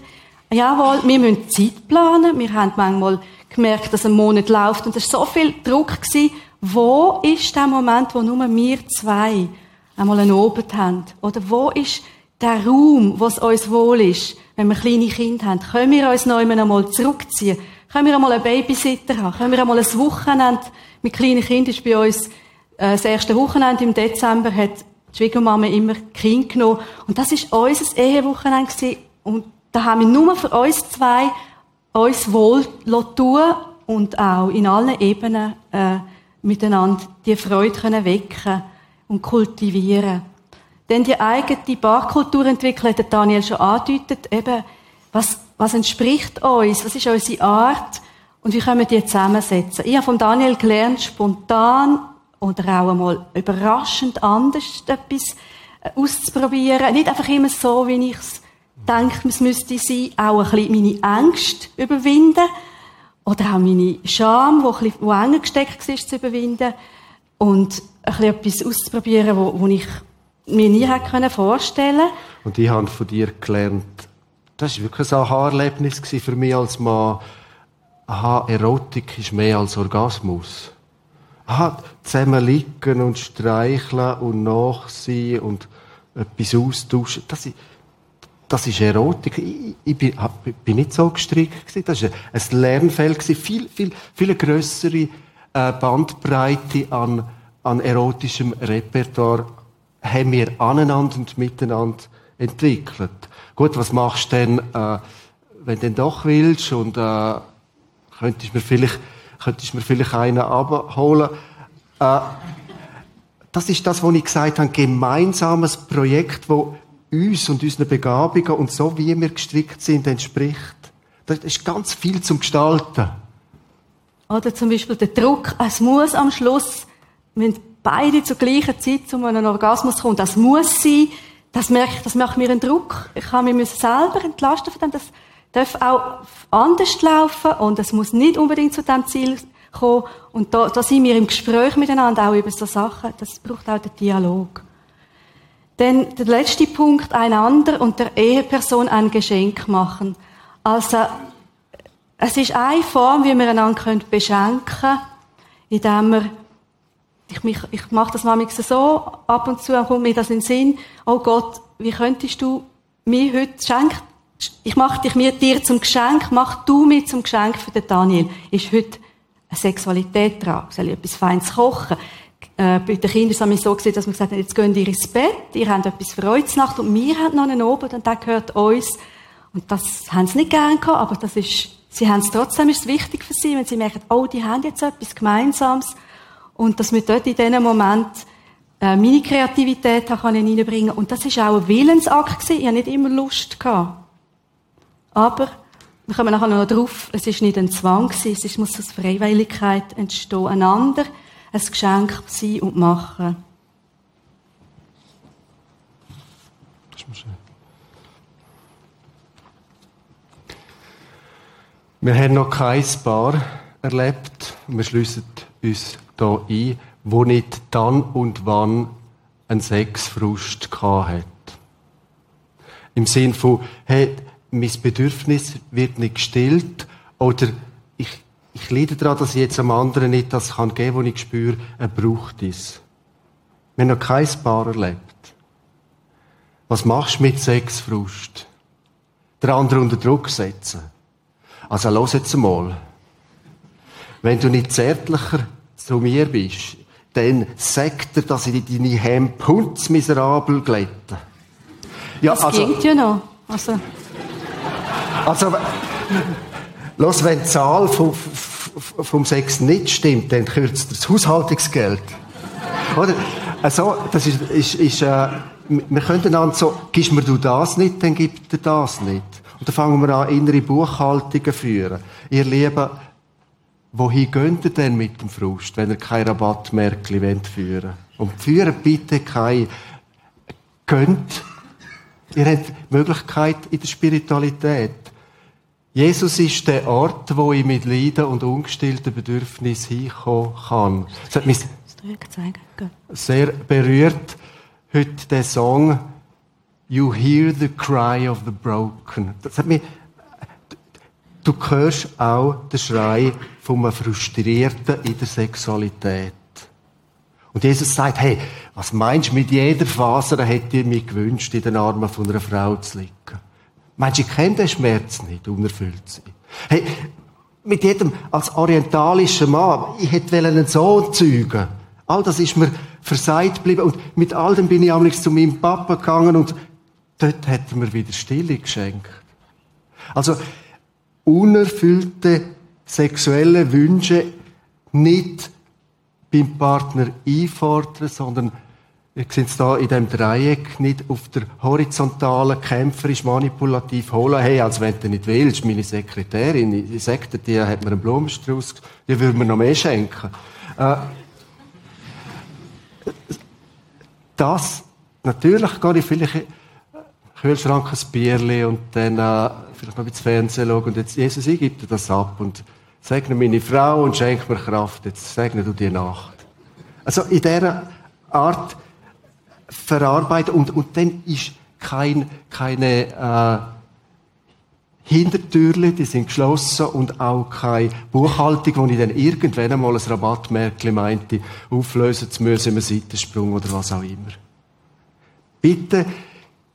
Jawohl, 0.52 1.08
wir 1.08 1.20
müssen 1.20 1.48
Zeit 1.50 1.88
planen. 1.88 2.40
Wir 2.40 2.52
haben 2.54 2.74
manchmal 2.76 3.20
gemerkt, 3.50 3.94
dass 3.94 4.06
ein 4.06 4.14
Monat 4.14 4.50
läuft 4.50 4.88
und 4.88 4.96
es 4.96 5.14
war 5.14 5.26
so 5.26 5.32
viel 5.32 5.54
Druck 5.64 6.02
gewesen. 6.02 6.32
Wo 6.60 7.22
ist 7.22 7.56
der 7.56 7.68
Moment, 7.68 8.16
wo 8.16 8.24
nur 8.24 8.50
wir 8.50 8.80
zwei 8.88 9.48
einmal 9.96 10.20
einen 10.20 10.32
Abend 10.32 10.74
haben? 10.74 11.06
Oder 11.22 11.40
wo 11.48 11.70
ist 11.70 12.02
der 12.42 12.66
Raum, 12.66 13.14
wo 13.20 13.28
es 13.28 13.38
uns 13.38 13.70
wohl 13.70 14.02
ist, 14.02 14.38
wenn 14.56 14.70
wir 14.70 14.76
kleine 14.76 15.08
Kinder 15.08 15.46
haben? 15.46 15.60
Können 15.60 15.92
wir 15.92 16.10
uns 16.10 16.26
noch 16.26 16.38
einmal 16.38 16.90
zurückziehen? 16.90 17.60
Können 17.96 18.08
wir 18.08 18.16
einmal 18.16 18.34
einen 18.34 18.44
Babysitter 18.44 19.16
haben? 19.16 19.38
Können 19.38 19.52
wir 19.54 19.62
einmal 19.62 19.80
ein 19.80 19.98
Wochenende 19.98 20.60
mit 21.02 21.14
kleinen 21.14 21.42
Kindern? 21.42 21.74
ist 21.74 21.82
bei 21.82 21.98
uns 21.98 22.28
äh, 22.76 22.92
das 22.92 23.06
erste 23.06 23.34
Wochenende 23.34 23.86
im 23.86 23.94
Dezember 23.94 24.54
hat 24.54 24.84
die 25.14 25.18
Schwiegermama 25.18 25.66
immer 25.68 25.94
Kind 26.14 26.50
genommen. 26.50 26.82
Und 27.08 27.18
das 27.18 27.32
ist 27.32 27.54
unser 27.54 27.98
Ehewochenende. 27.98 28.98
Und 29.24 29.46
da 29.72 29.86
haben 29.86 30.02
wir 30.02 30.08
nur 30.10 30.36
für 30.36 30.50
uns 30.50 30.90
zwei 30.90 31.32
uns 31.94 32.30
wohl 32.34 32.66
tun 33.16 33.42
und 33.86 34.20
auch 34.20 34.50
in 34.50 34.68
allen 34.68 35.00
Ebenen 35.00 35.54
äh, 35.72 36.00
miteinander 36.42 37.02
die 37.26 37.38
Freude 37.38 37.80
können 37.80 38.04
wecken 38.04 38.62
und 39.08 39.22
kultivieren. 39.22 40.22
Denn 40.90 41.06
die 41.06 41.18
eigene 41.18 41.78
Barkultur 41.78 42.46
entwickeln, 42.46 42.94
hat 42.94 43.14
Daniel 43.14 43.42
schon 43.42 43.56
angedeutet, 43.56 44.28
eben, 44.34 44.66
was 45.14 45.45
was 45.58 45.74
entspricht 45.74 46.44
uns? 46.44 46.84
Was 46.84 46.96
ist 46.96 47.08
unsere 47.08 47.42
Art? 47.42 48.02
Und 48.42 48.54
wie 48.54 48.60
können 48.60 48.80
wir 48.80 48.86
die 48.86 49.04
zusammensetzen? 49.06 49.86
Ich 49.86 49.96
habe 49.96 50.06
von 50.06 50.18
Daniel 50.18 50.56
gelernt, 50.56 51.02
spontan 51.02 52.00
oder 52.40 52.64
auch 52.82 52.92
einmal 52.92 53.26
überraschend 53.34 54.22
anders 54.22 54.84
etwas 54.86 55.36
äh, 55.82 55.90
auszuprobieren. 55.96 56.94
Nicht 56.94 57.08
einfach 57.08 57.28
immer 57.28 57.50
so, 57.50 57.88
wie 57.88 58.10
ich 58.10 58.18
es 58.18 58.42
denke, 58.88 59.28
es 59.28 59.42
müsste 59.42 59.78
sein. 59.80 60.12
Auch 60.18 60.44
ein 60.44 60.52
bisschen 60.52 61.02
meine 61.02 61.20
Ängste 61.20 61.70
überwinden. 61.78 62.48
Oder 63.24 63.46
auch 63.56 63.60
meine 63.60 63.98
Scham, 64.04 64.62
die, 64.62 64.68
ein 64.68 64.92
bisschen, 64.92 65.10
enger 65.10 65.40
gesteckt 65.40 65.88
war, 65.88 65.96
zu 65.96 66.16
überwinden. 66.18 66.74
Und 67.38 67.82
ein 68.04 68.14
bisschen 68.14 68.26
etwas 68.26 68.66
auszuprobieren, 68.66 69.36
wo, 69.36 69.60
wo 69.60 69.68
ich 69.68 69.88
mir 70.46 70.70
nie 70.70 70.86
hätte 70.86 71.30
vorstellen 71.30 71.98
können. 71.98 72.12
Und 72.44 72.58
ich 72.60 72.70
habe 72.70 72.86
von 72.86 73.08
dir 73.08 73.32
gelernt, 73.42 74.08
das 74.58 74.78
war 74.78 74.84
wirklich 74.84 75.12
ein 75.12 75.20
Aha-Erlebnis 75.20 76.00
für 76.00 76.36
mich 76.36 76.56
als 76.56 76.80
Mann. 76.80 77.20
Aha, 78.08 78.46
Erotik 78.48 79.18
ist 79.18 79.34
mehr 79.34 79.58
als 79.58 79.78
Orgasmus. 79.78 80.72
Aha, 81.48 81.78
zusammen 82.04 82.46
liegen 82.46 83.02
und 83.02 83.18
streicheln 83.18 84.20
und 84.20 84.44
nachsehen 84.44 85.42
und 85.42 85.68
etwas 86.16 86.56
austauschen. 86.56 87.24
Das 87.28 87.46
ist, 87.46 87.56
das 88.48 88.68
ist 88.68 88.82
Erotik. 88.82 89.38
Ich, 89.40 89.76
ich 89.84 89.98
bin, 89.98 90.14
bin, 90.64 90.76
nicht 90.78 90.94
so 90.94 91.10
gestrickt. 91.10 91.76
Das 91.88 92.02
war 92.02 92.10
ein 92.32 92.42
Lernfeld. 92.52 93.22
Viel, 93.24 93.68
viel, 93.68 93.92
viel 94.14 94.36
grössere 94.36 95.08
äh, 95.54 95.72
Bandbreite 95.74 96.88
an, 96.92 97.28
an 97.64 97.80
erotischem 97.80 98.54
Repertoire 98.62 99.46
haben 100.02 100.32
wir 100.32 100.52
aneinander 100.60 101.18
und 101.18 101.38
miteinander 101.38 102.04
entwickelt. 102.38 103.30
Gut, 103.56 103.78
was 103.78 103.94
machst 103.94 104.32
du 104.32 104.36
denn, 104.36 104.60
äh, 104.60 105.00
wenn 105.64 105.76
du 105.76 105.82
denn 105.82 105.96
doch 105.96 106.26
willst 106.26 106.72
und 106.74 106.98
äh, 106.98 107.36
könntest 108.20 108.54
mir 108.54 108.60
vielleicht, 108.60 109.00
könntest 109.42 109.74
mir 109.74 109.82
vielleicht 109.82 110.14
einen 110.14 110.40
abholen? 110.40 111.30
Äh, 112.00 112.20
das 113.52 113.70
ist 113.70 113.88
das, 113.88 114.04
was 114.04 114.14
ich 114.14 114.26
gesagt 114.26 114.60
habe, 114.60 114.70
gemeinsames 114.70 115.78
Projekt, 115.78 116.50
wo 116.50 116.76
uns 117.12 117.48
und 117.48 117.64
unseren 117.64 117.88
Begabungen 117.88 118.52
und 118.52 118.72
so, 118.72 118.98
wie 118.98 119.20
wir 119.20 119.30
gestrickt 119.30 119.82
sind, 119.82 120.06
entspricht. 120.08 120.76
Das 121.26 121.40
ist 121.40 121.64
ganz 121.64 121.94
viel 121.94 122.22
zum 122.22 122.40
Gestalten. 122.40 123.10
Oder 124.28 124.54
zum 124.54 124.70
Beispiel 124.70 124.98
der 124.98 125.08
Druck, 125.08 125.56
es 125.66 125.80
muss 125.80 126.14
am 126.14 126.32
Schluss, 126.32 126.88
wenn 127.36 127.56
beide 127.82 128.24
zur 128.24 128.36
gleichen 128.36 128.78
Zeit 128.80 129.08
zu 129.08 129.24
einem 129.24 129.46
Orgasmus 129.46 130.00
kommen, 130.00 130.18
das 130.18 130.36
muss 130.36 130.82
sein, 130.82 131.08
das, 131.56 131.70
merkt, 131.70 132.06
das 132.06 132.16
macht 132.16 132.38
mir 132.38 132.50
einen 132.50 132.60
Druck. 132.60 133.10
Ich 133.16 133.24
kann 133.24 133.46
mich 133.46 133.70
selber 133.70 134.22
entlasten 134.22 134.74
von 134.74 134.82
dem. 134.82 134.92
Das 134.92 135.04
darf 135.54 135.82
auch 135.82 136.18
anders 136.52 137.02
laufen 137.02 137.52
und 137.54 137.80
es 137.80 137.94
muss 137.94 138.12
nicht 138.12 138.38
unbedingt 138.38 138.74
zu 138.74 138.84
dem 138.84 139.08
Ziel 139.08 139.38
kommen. 139.72 140.04
Und 140.34 140.54
da, 140.54 140.68
da 140.68 140.84
sind 140.84 141.06
wir 141.06 141.16
im 141.16 141.28
Gespräch 141.28 141.78
miteinander 141.78 142.30
auch 142.30 142.34
über 142.34 142.52
so 142.52 142.66
Sachen. 142.66 143.14
Das 143.18 143.40
braucht 143.40 143.70
auch 143.70 143.80
den 143.80 143.96
Dialog. 143.98 144.64
Dann 145.78 146.14
der 146.16 146.26
letzte 146.26 146.68
Punkt, 146.68 147.14
einander 147.14 147.80
und 147.80 148.00
der 148.00 148.18
Eheperson 148.18 148.90
ein 148.90 149.10
Geschenk 149.10 149.70
machen. 149.70 150.18
Also, 150.62 150.98
es 152.18 152.36
ist 152.36 152.54
eine 152.54 152.84
Form, 152.84 153.24
wie 153.24 153.34
wir 153.34 153.50
einander 153.50 153.96
beschenken 154.12 154.66
können, 154.66 155.00
indem 155.70 156.10
wir 156.12 156.30
ich, 157.28 157.44
mich, 157.44 157.58
ich 157.72 157.92
mache 157.92 158.14
das 158.14 158.24
manchmal 158.24 158.50
so, 158.50 159.12
ab 159.28 159.48
und 159.48 159.62
zu 159.62 159.74
kommt 159.86 160.04
mir 160.04 160.14
das 160.14 160.30
in 160.30 160.38
den 160.40 160.42
Sinn, 160.42 160.78
oh 161.06 161.20
Gott, 161.20 161.62
wie 161.78 161.92
könntest 161.92 162.42
du 162.42 162.64
mir 163.06 163.34
heute 163.34 163.66
schenken, 163.66 163.98
ich 164.64 164.76
mache 164.76 165.02
dich 165.02 165.16
mir 165.16 165.32
dir 165.32 165.64
zum 165.64 165.80
Geschenk, 165.80 166.32
mach 166.32 166.66
du 166.66 166.86
mir 166.86 167.06
zum 167.06 167.24
Geschenk 167.24 167.58
für 167.58 167.72
den 167.72 167.88
Daniel. 167.88 168.30
Ist 168.52 168.72
heute 168.72 169.00
eine 169.50 169.58
Sexualität 169.58 170.46
dran? 170.46 170.68
Soll 170.70 170.88
ich 170.88 170.94
etwas 170.94 171.16
Feines 171.16 171.54
kochen? 171.54 171.98
Äh, 172.58 172.80
bei 172.80 172.96
den 172.96 173.10
Kindern 173.10 173.40
haben 173.40 173.50
wir 173.50 173.58
so 173.58 173.74
gesehen, 173.76 173.94
dass 173.94 174.06
wir 174.06 174.12
gesagt 174.14 174.32
haben, 174.32 174.40
jetzt 174.40 174.56
gehen 174.56 174.76
ihr 174.76 174.88
ins 174.88 175.08
Bett, 175.08 175.54
ihr 175.54 175.70
habt 175.70 175.86
etwas 175.86 176.14
für 176.14 176.30
euch 176.30 176.56
Nacht 176.56 176.80
und 176.80 176.94
wir 176.94 177.18
haben 177.18 177.36
noch 177.36 177.44
einen 177.44 177.62
Abend 177.62 177.94
und 177.94 178.06
der 178.06 178.16
gehört 178.18 178.56
uns. 178.56 178.98
Und 179.54 179.70
das 179.72 180.12
haben 180.12 180.28
sie 180.28 180.40
nicht 180.40 180.52
gern 180.52 180.80
gehabt, 180.80 181.00
aber 181.00 181.16
das 181.16 181.36
ist, 181.36 181.70
sie 181.90 182.10
haben 182.10 182.20
es 182.20 182.32
trotzdem, 182.32 182.70
ist 182.70 182.88
wichtig 182.88 183.24
für 183.24 183.34
sie, 183.34 183.56
wenn 183.56 183.66
sie 183.66 183.78
merken, 183.78 184.02
oh, 184.10 184.26
die 184.26 184.44
haben 184.44 184.64
jetzt 184.64 184.84
etwas 184.84 185.16
Gemeinsames 185.16 185.96
und 186.56 186.80
dass 186.80 186.92
wir 186.92 187.02
dort 187.02 187.28
in 187.28 187.36
diesem 187.36 187.64
Moment 187.64 188.08
äh, 188.80 188.96
meine 188.96 189.22
Kreativität 189.22 190.08
kann 190.08 190.36
reinbringen 190.36 190.92
Und 190.92 191.12
das 191.12 191.26
ist 191.26 191.38
auch 191.40 191.58
ein 191.58 191.68
Willensakt 191.68 192.40
gewesen. 192.40 192.60
Ich 192.60 192.66
habe 192.66 192.76
nicht 192.76 192.88
immer 192.88 193.10
Lust 193.10 193.60
gehabt. 193.60 194.04
Aber 195.14 195.50
wir 196.08 196.16
kommen 196.16 196.32
nachher 196.32 196.48
noch 196.48 196.68
drauf, 196.68 197.10
es 197.14 197.26
ist 197.26 197.42
nicht 197.42 197.58
ein 197.58 197.72
Zwang 197.72 198.10
gewesen, 198.10 198.46
es 198.46 198.58
muss 198.58 198.78
aus 198.78 198.92
Freiwilligkeit 198.92 199.98
entstehen, 199.98 200.48
einander 200.48 201.06
ein 201.52 201.60
Geschenk 201.60 202.22
sein 202.28 202.60
und 202.62 202.76
machen. 202.76 203.38
Wir 212.02 212.14
haben 212.14 212.36
noch 212.36 212.52
kein 212.52 212.86
Paar 213.04 213.42
erlebt. 213.82 214.54
Wir 214.68 214.84
schließen 214.84 215.24
uns 215.64 215.98
da 216.18 216.42
ein, 216.50 216.80
wo 217.04 217.24
nicht 217.24 217.62
dann 217.72 218.02
und 218.02 218.46
wann 218.46 218.90
ein 219.48 219.62
Sexfrust 219.62 220.70
hat. 220.82 221.26
Im 222.96 223.06
Sinn 223.06 223.34
von, 223.34 223.62
hey, 223.86 224.16
mein 224.52 224.72
Bedürfnis 224.82 225.54
wird 225.72 226.00
nicht 226.00 226.16
gestillt 226.16 226.88
oder 227.18 227.48
ich, 227.98 228.24
ich 228.54 228.72
leide 228.72 228.96
daran, 228.96 229.18
dass 229.18 229.36
ich 229.36 229.42
jetzt 229.42 229.60
am 229.60 229.72
anderen 229.72 230.12
nicht 230.12 230.34
das 230.34 230.56
kann 230.56 230.74
geben, 230.74 230.98
was 230.98 231.06
ich 231.06 231.20
spüre, 231.20 231.58
er 231.78 231.88
braucht 231.88 232.42
es. 232.42 232.82
Wir 233.76 233.86
noch 233.86 234.00
kein 234.00 234.28
Paar 234.44 234.68
erlebt. 234.68 235.00
Was 236.68 236.86
machst 236.86 237.20
du 237.20 237.24
mit 237.24 237.40
Sexfrust? 237.40 238.48
Der 239.42 239.54
andere 239.54 239.82
unter 239.82 239.98
Druck 239.98 240.30
setzen. 240.30 240.82
Also, 241.70 241.90
los 241.90 242.14
jetzt 242.14 242.36
mal. 242.36 242.78
Wenn 244.22 244.40
du 244.40 244.50
nicht 244.50 244.72
zärtlicher 244.72 245.48
zu 245.86 246.00
mir 246.00 246.26
bist, 246.26 246.78
dann 247.14 247.48
sagt 247.56 248.18
er, 248.18 248.24
dass 248.24 248.48
ich 248.48 248.64
deine 248.66 248.90
Hemd 248.90 249.34
miserabel 249.90 250.62
glätte. 250.62 251.18
Ja, 252.22 252.34
das 252.34 252.44
also, 252.44 252.68
geht 252.68 252.84
ja 252.84 252.96
noch. 252.96 253.22
Also, 253.48 253.80
also 255.26 255.54
los, 256.98 257.24
wenn 257.24 257.40
die 257.40 257.46
Zahl 257.46 257.88
vom, 257.88 258.14
vom 258.14 259.26
Sex 259.26 259.60
nicht 259.60 259.90
stimmt, 259.90 260.32
dann 260.32 260.46
kürzt 260.46 260.92
das 260.92 261.08
Haushaltungsgeld. 261.08 262.02
Oder? 262.98 263.14
Also, 263.62 263.96
das 264.12 264.28
ist, 264.28 264.42
ist, 264.42 264.76
ist 264.76 265.02
äh, 265.02 265.28
wir 265.68 266.02
könnten 266.02 266.32
dann 266.32 266.54
so, 266.54 266.76
gibst 266.92 267.12
mir 267.12 267.22
du 267.22 267.38
das 267.38 267.78
nicht, 267.78 268.02
dann 268.02 268.16
gibt 268.16 268.52
er 268.54 268.60
das 268.60 269.02
nicht. 269.02 269.24
Und 269.60 269.68
dann 269.68 269.74
fangen 269.74 270.02
wir 270.02 270.16
an, 270.16 270.30
innere 270.30 270.62
Buchhaltungen 270.62 271.54
führen. 271.54 272.00
Ihr 272.30 272.44
Lieben, 272.44 272.90
Wohin 273.98 274.30
geht 274.30 274.66
ihr 274.66 274.72
denn 274.72 274.98
mit 274.98 275.22
dem 275.22 275.30
Frust, 275.30 275.78
wenn 275.78 275.90
ihr 275.90 275.96
kein 275.96 276.28
Rabattmärkli 276.28 277.40
führen 277.44 277.94
wollt? 278.18 278.20
Und 278.20 278.42
führen 278.42 278.76
bitte 278.84 279.22
kein 279.22 279.70
Gönnt. 280.86 281.44
Ihr 282.36 282.46
habt 282.46 282.68
die 282.68 282.74
Möglichkeit 282.90 283.56
in 283.72 283.80
der 283.80 283.88
Spiritualität. 283.88 284.92
Jesus 285.94 286.40
ist 286.40 286.68
der 286.68 286.86
Ort, 286.88 287.38
wo 287.38 287.54
ich 287.54 287.64
mit 287.64 287.86
Leiden 287.86 288.26
und 288.26 288.44
ungestillten 288.44 289.14
Bedürfnissen 289.14 289.98
hinkommen 289.98 290.54
kann. 290.68 291.08
Das 291.28 291.38
hat 291.38 291.46
mich 291.46 291.60
sehr 293.14 293.48
berührt, 293.48 294.38
heute 294.94 295.28
der 295.30 295.44
Song 295.46 296.00
You 296.90 297.14
Hear 297.14 297.54
the 297.54 297.70
Cry 297.70 298.28
of 298.28 298.40
the 298.46 298.52
Broken. 298.52 299.36
Das 299.42 299.58
hat 299.58 299.68
mich 299.68 299.82
Du 301.46 301.54
hörst 301.70 302.20
auch 302.20 302.68
den 302.70 302.80
Schrei 302.80 303.32
vom 303.66 303.92
Frustrierten 303.92 305.02
in 305.06 305.18
der 305.18 305.26
Sexualität. 305.26 306.34
Und 307.52 307.64
Jesus 307.64 307.96
sagt, 307.96 308.20
hey, 308.20 308.38
was 308.76 308.94
meinst 308.94 309.32
du, 309.32 309.34
mit 309.34 309.50
jeder 309.50 309.88
Faser 309.88 310.46
hätte 310.46 310.78
ich 310.78 310.86
mir 310.86 311.02
gewünscht, 311.02 311.52
in 311.56 311.64
den 311.64 311.76
Armen 311.76 312.08
von 312.08 312.30
einer 312.30 312.40
Frau 312.40 312.76
zu 312.76 313.00
liegen? 313.00 313.40
Meinst 313.98 314.20
du, 314.20 314.22
ich 314.22 314.30
kenne 314.30 314.56
den 314.56 314.68
Schmerz 314.68 315.24
nicht, 315.24 315.48
unerfüllt 315.48 316.04
sein? 316.06 316.26
Hey, 316.70 316.84
mit 317.64 317.84
jedem, 317.84 318.14
als 318.30 318.54
orientalischer 318.56 319.48
Mann, 319.48 319.96
ich 320.00 320.12
hätte 320.12 320.38
einen 320.38 320.68
Sohn 320.68 321.12
zeugen. 321.12 321.68
All 322.06 322.22
das 322.22 322.40
ist 322.40 322.56
mir 322.58 322.70
versagt 323.02 323.56
geblieben. 323.56 323.82
Und 323.82 324.16
mit 324.16 324.32
all 324.36 324.54
dem 324.54 324.68
bin 324.68 324.84
ich 324.84 324.94
am 324.94 325.12
zu 325.12 325.32
meinem 325.32 325.60
Papa 325.60 325.96
gegangen 325.96 326.36
und 326.36 326.54
dort 327.18 327.48
hat 327.48 327.62
er 327.72 327.78
mir 327.78 327.92
wieder 327.92 328.14
Stille 328.14 328.60
geschenkt. 328.60 329.10
Also, 330.14 330.36
unerfüllte 331.24 332.55
sexuelle 332.86 333.72
Wünsche 333.72 334.26
nicht 334.92 335.50
beim 336.32 336.58
Partner 336.58 337.08
einfordern, 337.28 338.08
sondern 338.08 338.52
wir 339.14 339.26
sehen 339.30 339.46
es 339.46 339.56
da 339.56 339.78
in 339.78 339.88
dem 339.88 340.10
Dreieck 340.10 340.78
nicht 340.82 341.06
auf 341.08 341.30
der 341.30 341.44
horizontalen, 341.64 342.60
kämpferisch, 342.60 343.24
manipulativ 343.24 344.12
holen. 344.12 344.42
Hey, 344.42 344.60
als 344.60 344.82
wenn 344.82 345.00
du 345.00 345.08
nicht 345.08 345.26
willst, 345.26 345.64
meine 345.64 345.84
Sekretärin, 345.84 346.94
ich 346.94 347.02
sagte, 347.02 347.40
die 347.40 347.62
hat 347.62 347.86
mir 347.86 347.92
einen 347.92 348.02
Blumenstrauß, 348.02 348.76
die 349.08 349.18
würde 349.18 349.38
mir 349.38 349.46
noch 349.46 349.56
mehr 349.56 349.74
schenken. 349.74 350.32
Äh, 350.78 350.98
das, 354.36 354.84
natürlich 355.24 355.80
gehe 355.80 355.98
ich 355.98 356.06
vielleicht 356.06 356.46
Kühlschrank 357.40 357.94
ein 357.94 358.12
Bierli 358.12 358.66
und 358.66 358.80
dann 358.92 359.18
äh, 359.18 359.50
vielleicht 359.76 359.98
noch 359.98 360.08
ins 360.08 360.20
Fernsehen 360.20 360.68
schauen 360.68 360.84
und 360.84 360.98
jetzt, 360.98 361.16
Jesus, 361.16 361.48
ich 361.48 361.60
gebe 361.60 361.76
dir 361.76 361.88
das 361.88 362.12
ab 362.12 362.36
und 362.40 362.66
segne 363.06 363.36
meine 363.36 363.62
Frau 363.62 364.04
und 364.04 364.18
schenke 364.18 364.52
mir 364.52 364.60
Kraft, 364.60 365.06
jetzt 365.06 365.36
segne 365.36 365.64
du 365.64 365.74
die 365.74 365.92
Nacht. 365.92 366.34
Also 367.04 367.22
in 367.24 367.40
dieser 367.40 367.84
Art 368.32 368.76
verarbeiten 369.70 370.56
und, 370.56 370.76
und 370.76 370.98
dann 370.98 371.22
ist 371.26 371.52
kein, 371.78 372.28
keine 372.50 373.06
äh, 373.14 373.58
Hintertürle, 375.04 375.92
die 375.92 376.06
sind 376.06 376.28
geschlossen 376.28 376.88
und 376.88 377.22
auch 377.22 377.48
keine 377.52 377.92
Buchhaltung, 378.12 378.76
wo 378.76 378.86
ich 378.88 378.98
dann 378.98 379.16
irgendwann 379.16 379.72
einmal 379.72 379.94
ein 379.94 380.02
Rabattmärkchen 380.02 380.96
meinte, 380.96 381.42
auflösen 381.70 382.32
zu 382.32 382.42
müssen 382.42 382.74
im 382.74 382.82
Seitensprung 382.82 383.54
oder 383.54 383.72
was 383.72 383.92
auch 383.92 384.02
immer. 384.02 384.34
Bitte 385.62 386.08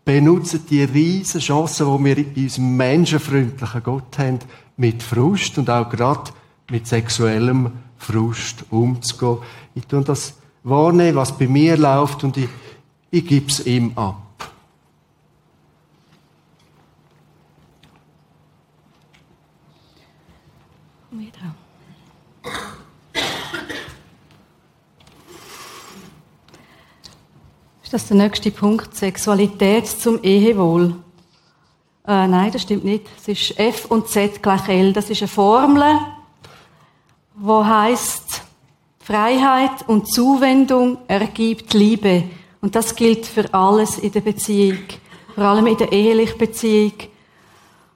benutzen 0.04 0.64
die 0.70 0.84
riesen 0.84 1.40
Chancen, 1.40 1.86
die 1.86 2.04
wir 2.04 2.18
in 2.18 2.44
unserem 2.44 2.76
menschenfreundlichen 2.76 3.82
Gott 3.82 4.18
haben, 4.18 4.38
mit 4.80 5.02
Frust 5.02 5.58
und 5.58 5.68
auch 5.68 5.90
gerade 5.90 6.30
mit 6.70 6.86
sexuellem 6.86 7.70
Frust 7.98 8.64
umzugehen. 8.70 9.44
Ich 9.74 9.86
tue 9.86 10.02
das 10.02 10.38
wahrnehmen, 10.62 11.16
was 11.16 11.36
bei 11.36 11.46
mir 11.46 11.76
läuft 11.76 12.24
und 12.24 12.38
ich, 12.38 12.48
ich 13.10 13.26
gebe 13.26 13.46
es 13.48 13.66
ihm 13.66 13.92
ab. 13.94 14.16
Ist 27.82 27.92
das 27.92 28.06
der 28.06 28.16
nächste 28.18 28.50
Punkt? 28.52 28.94
Sexualität 28.96 29.88
zum 29.88 30.22
Ehewohl. 30.22 30.94
Äh, 32.10 32.26
nein, 32.26 32.50
das 32.50 32.62
stimmt 32.62 32.84
nicht. 32.84 33.06
Es 33.16 33.28
ist 33.28 33.56
F 33.56 33.84
und 33.84 34.08
Z 34.08 34.42
gleich 34.42 34.68
L. 34.68 34.92
Das 34.92 35.08
ist 35.10 35.22
eine 35.22 35.28
Formel, 35.28 35.96
wo 37.36 37.64
heißt 37.64 38.42
Freiheit 38.98 39.86
und 39.86 40.12
Zuwendung 40.12 40.98
ergibt 41.06 41.72
Liebe. 41.72 42.24
Und 42.60 42.74
das 42.74 42.96
gilt 42.96 43.26
für 43.26 43.54
alles 43.54 43.96
in 43.96 44.10
der 44.10 44.22
Beziehung. 44.22 44.80
Vor 45.36 45.44
allem 45.44 45.68
in 45.68 45.76
der 45.76 45.92
ehelichen 45.92 46.36
Beziehung. 46.36 46.94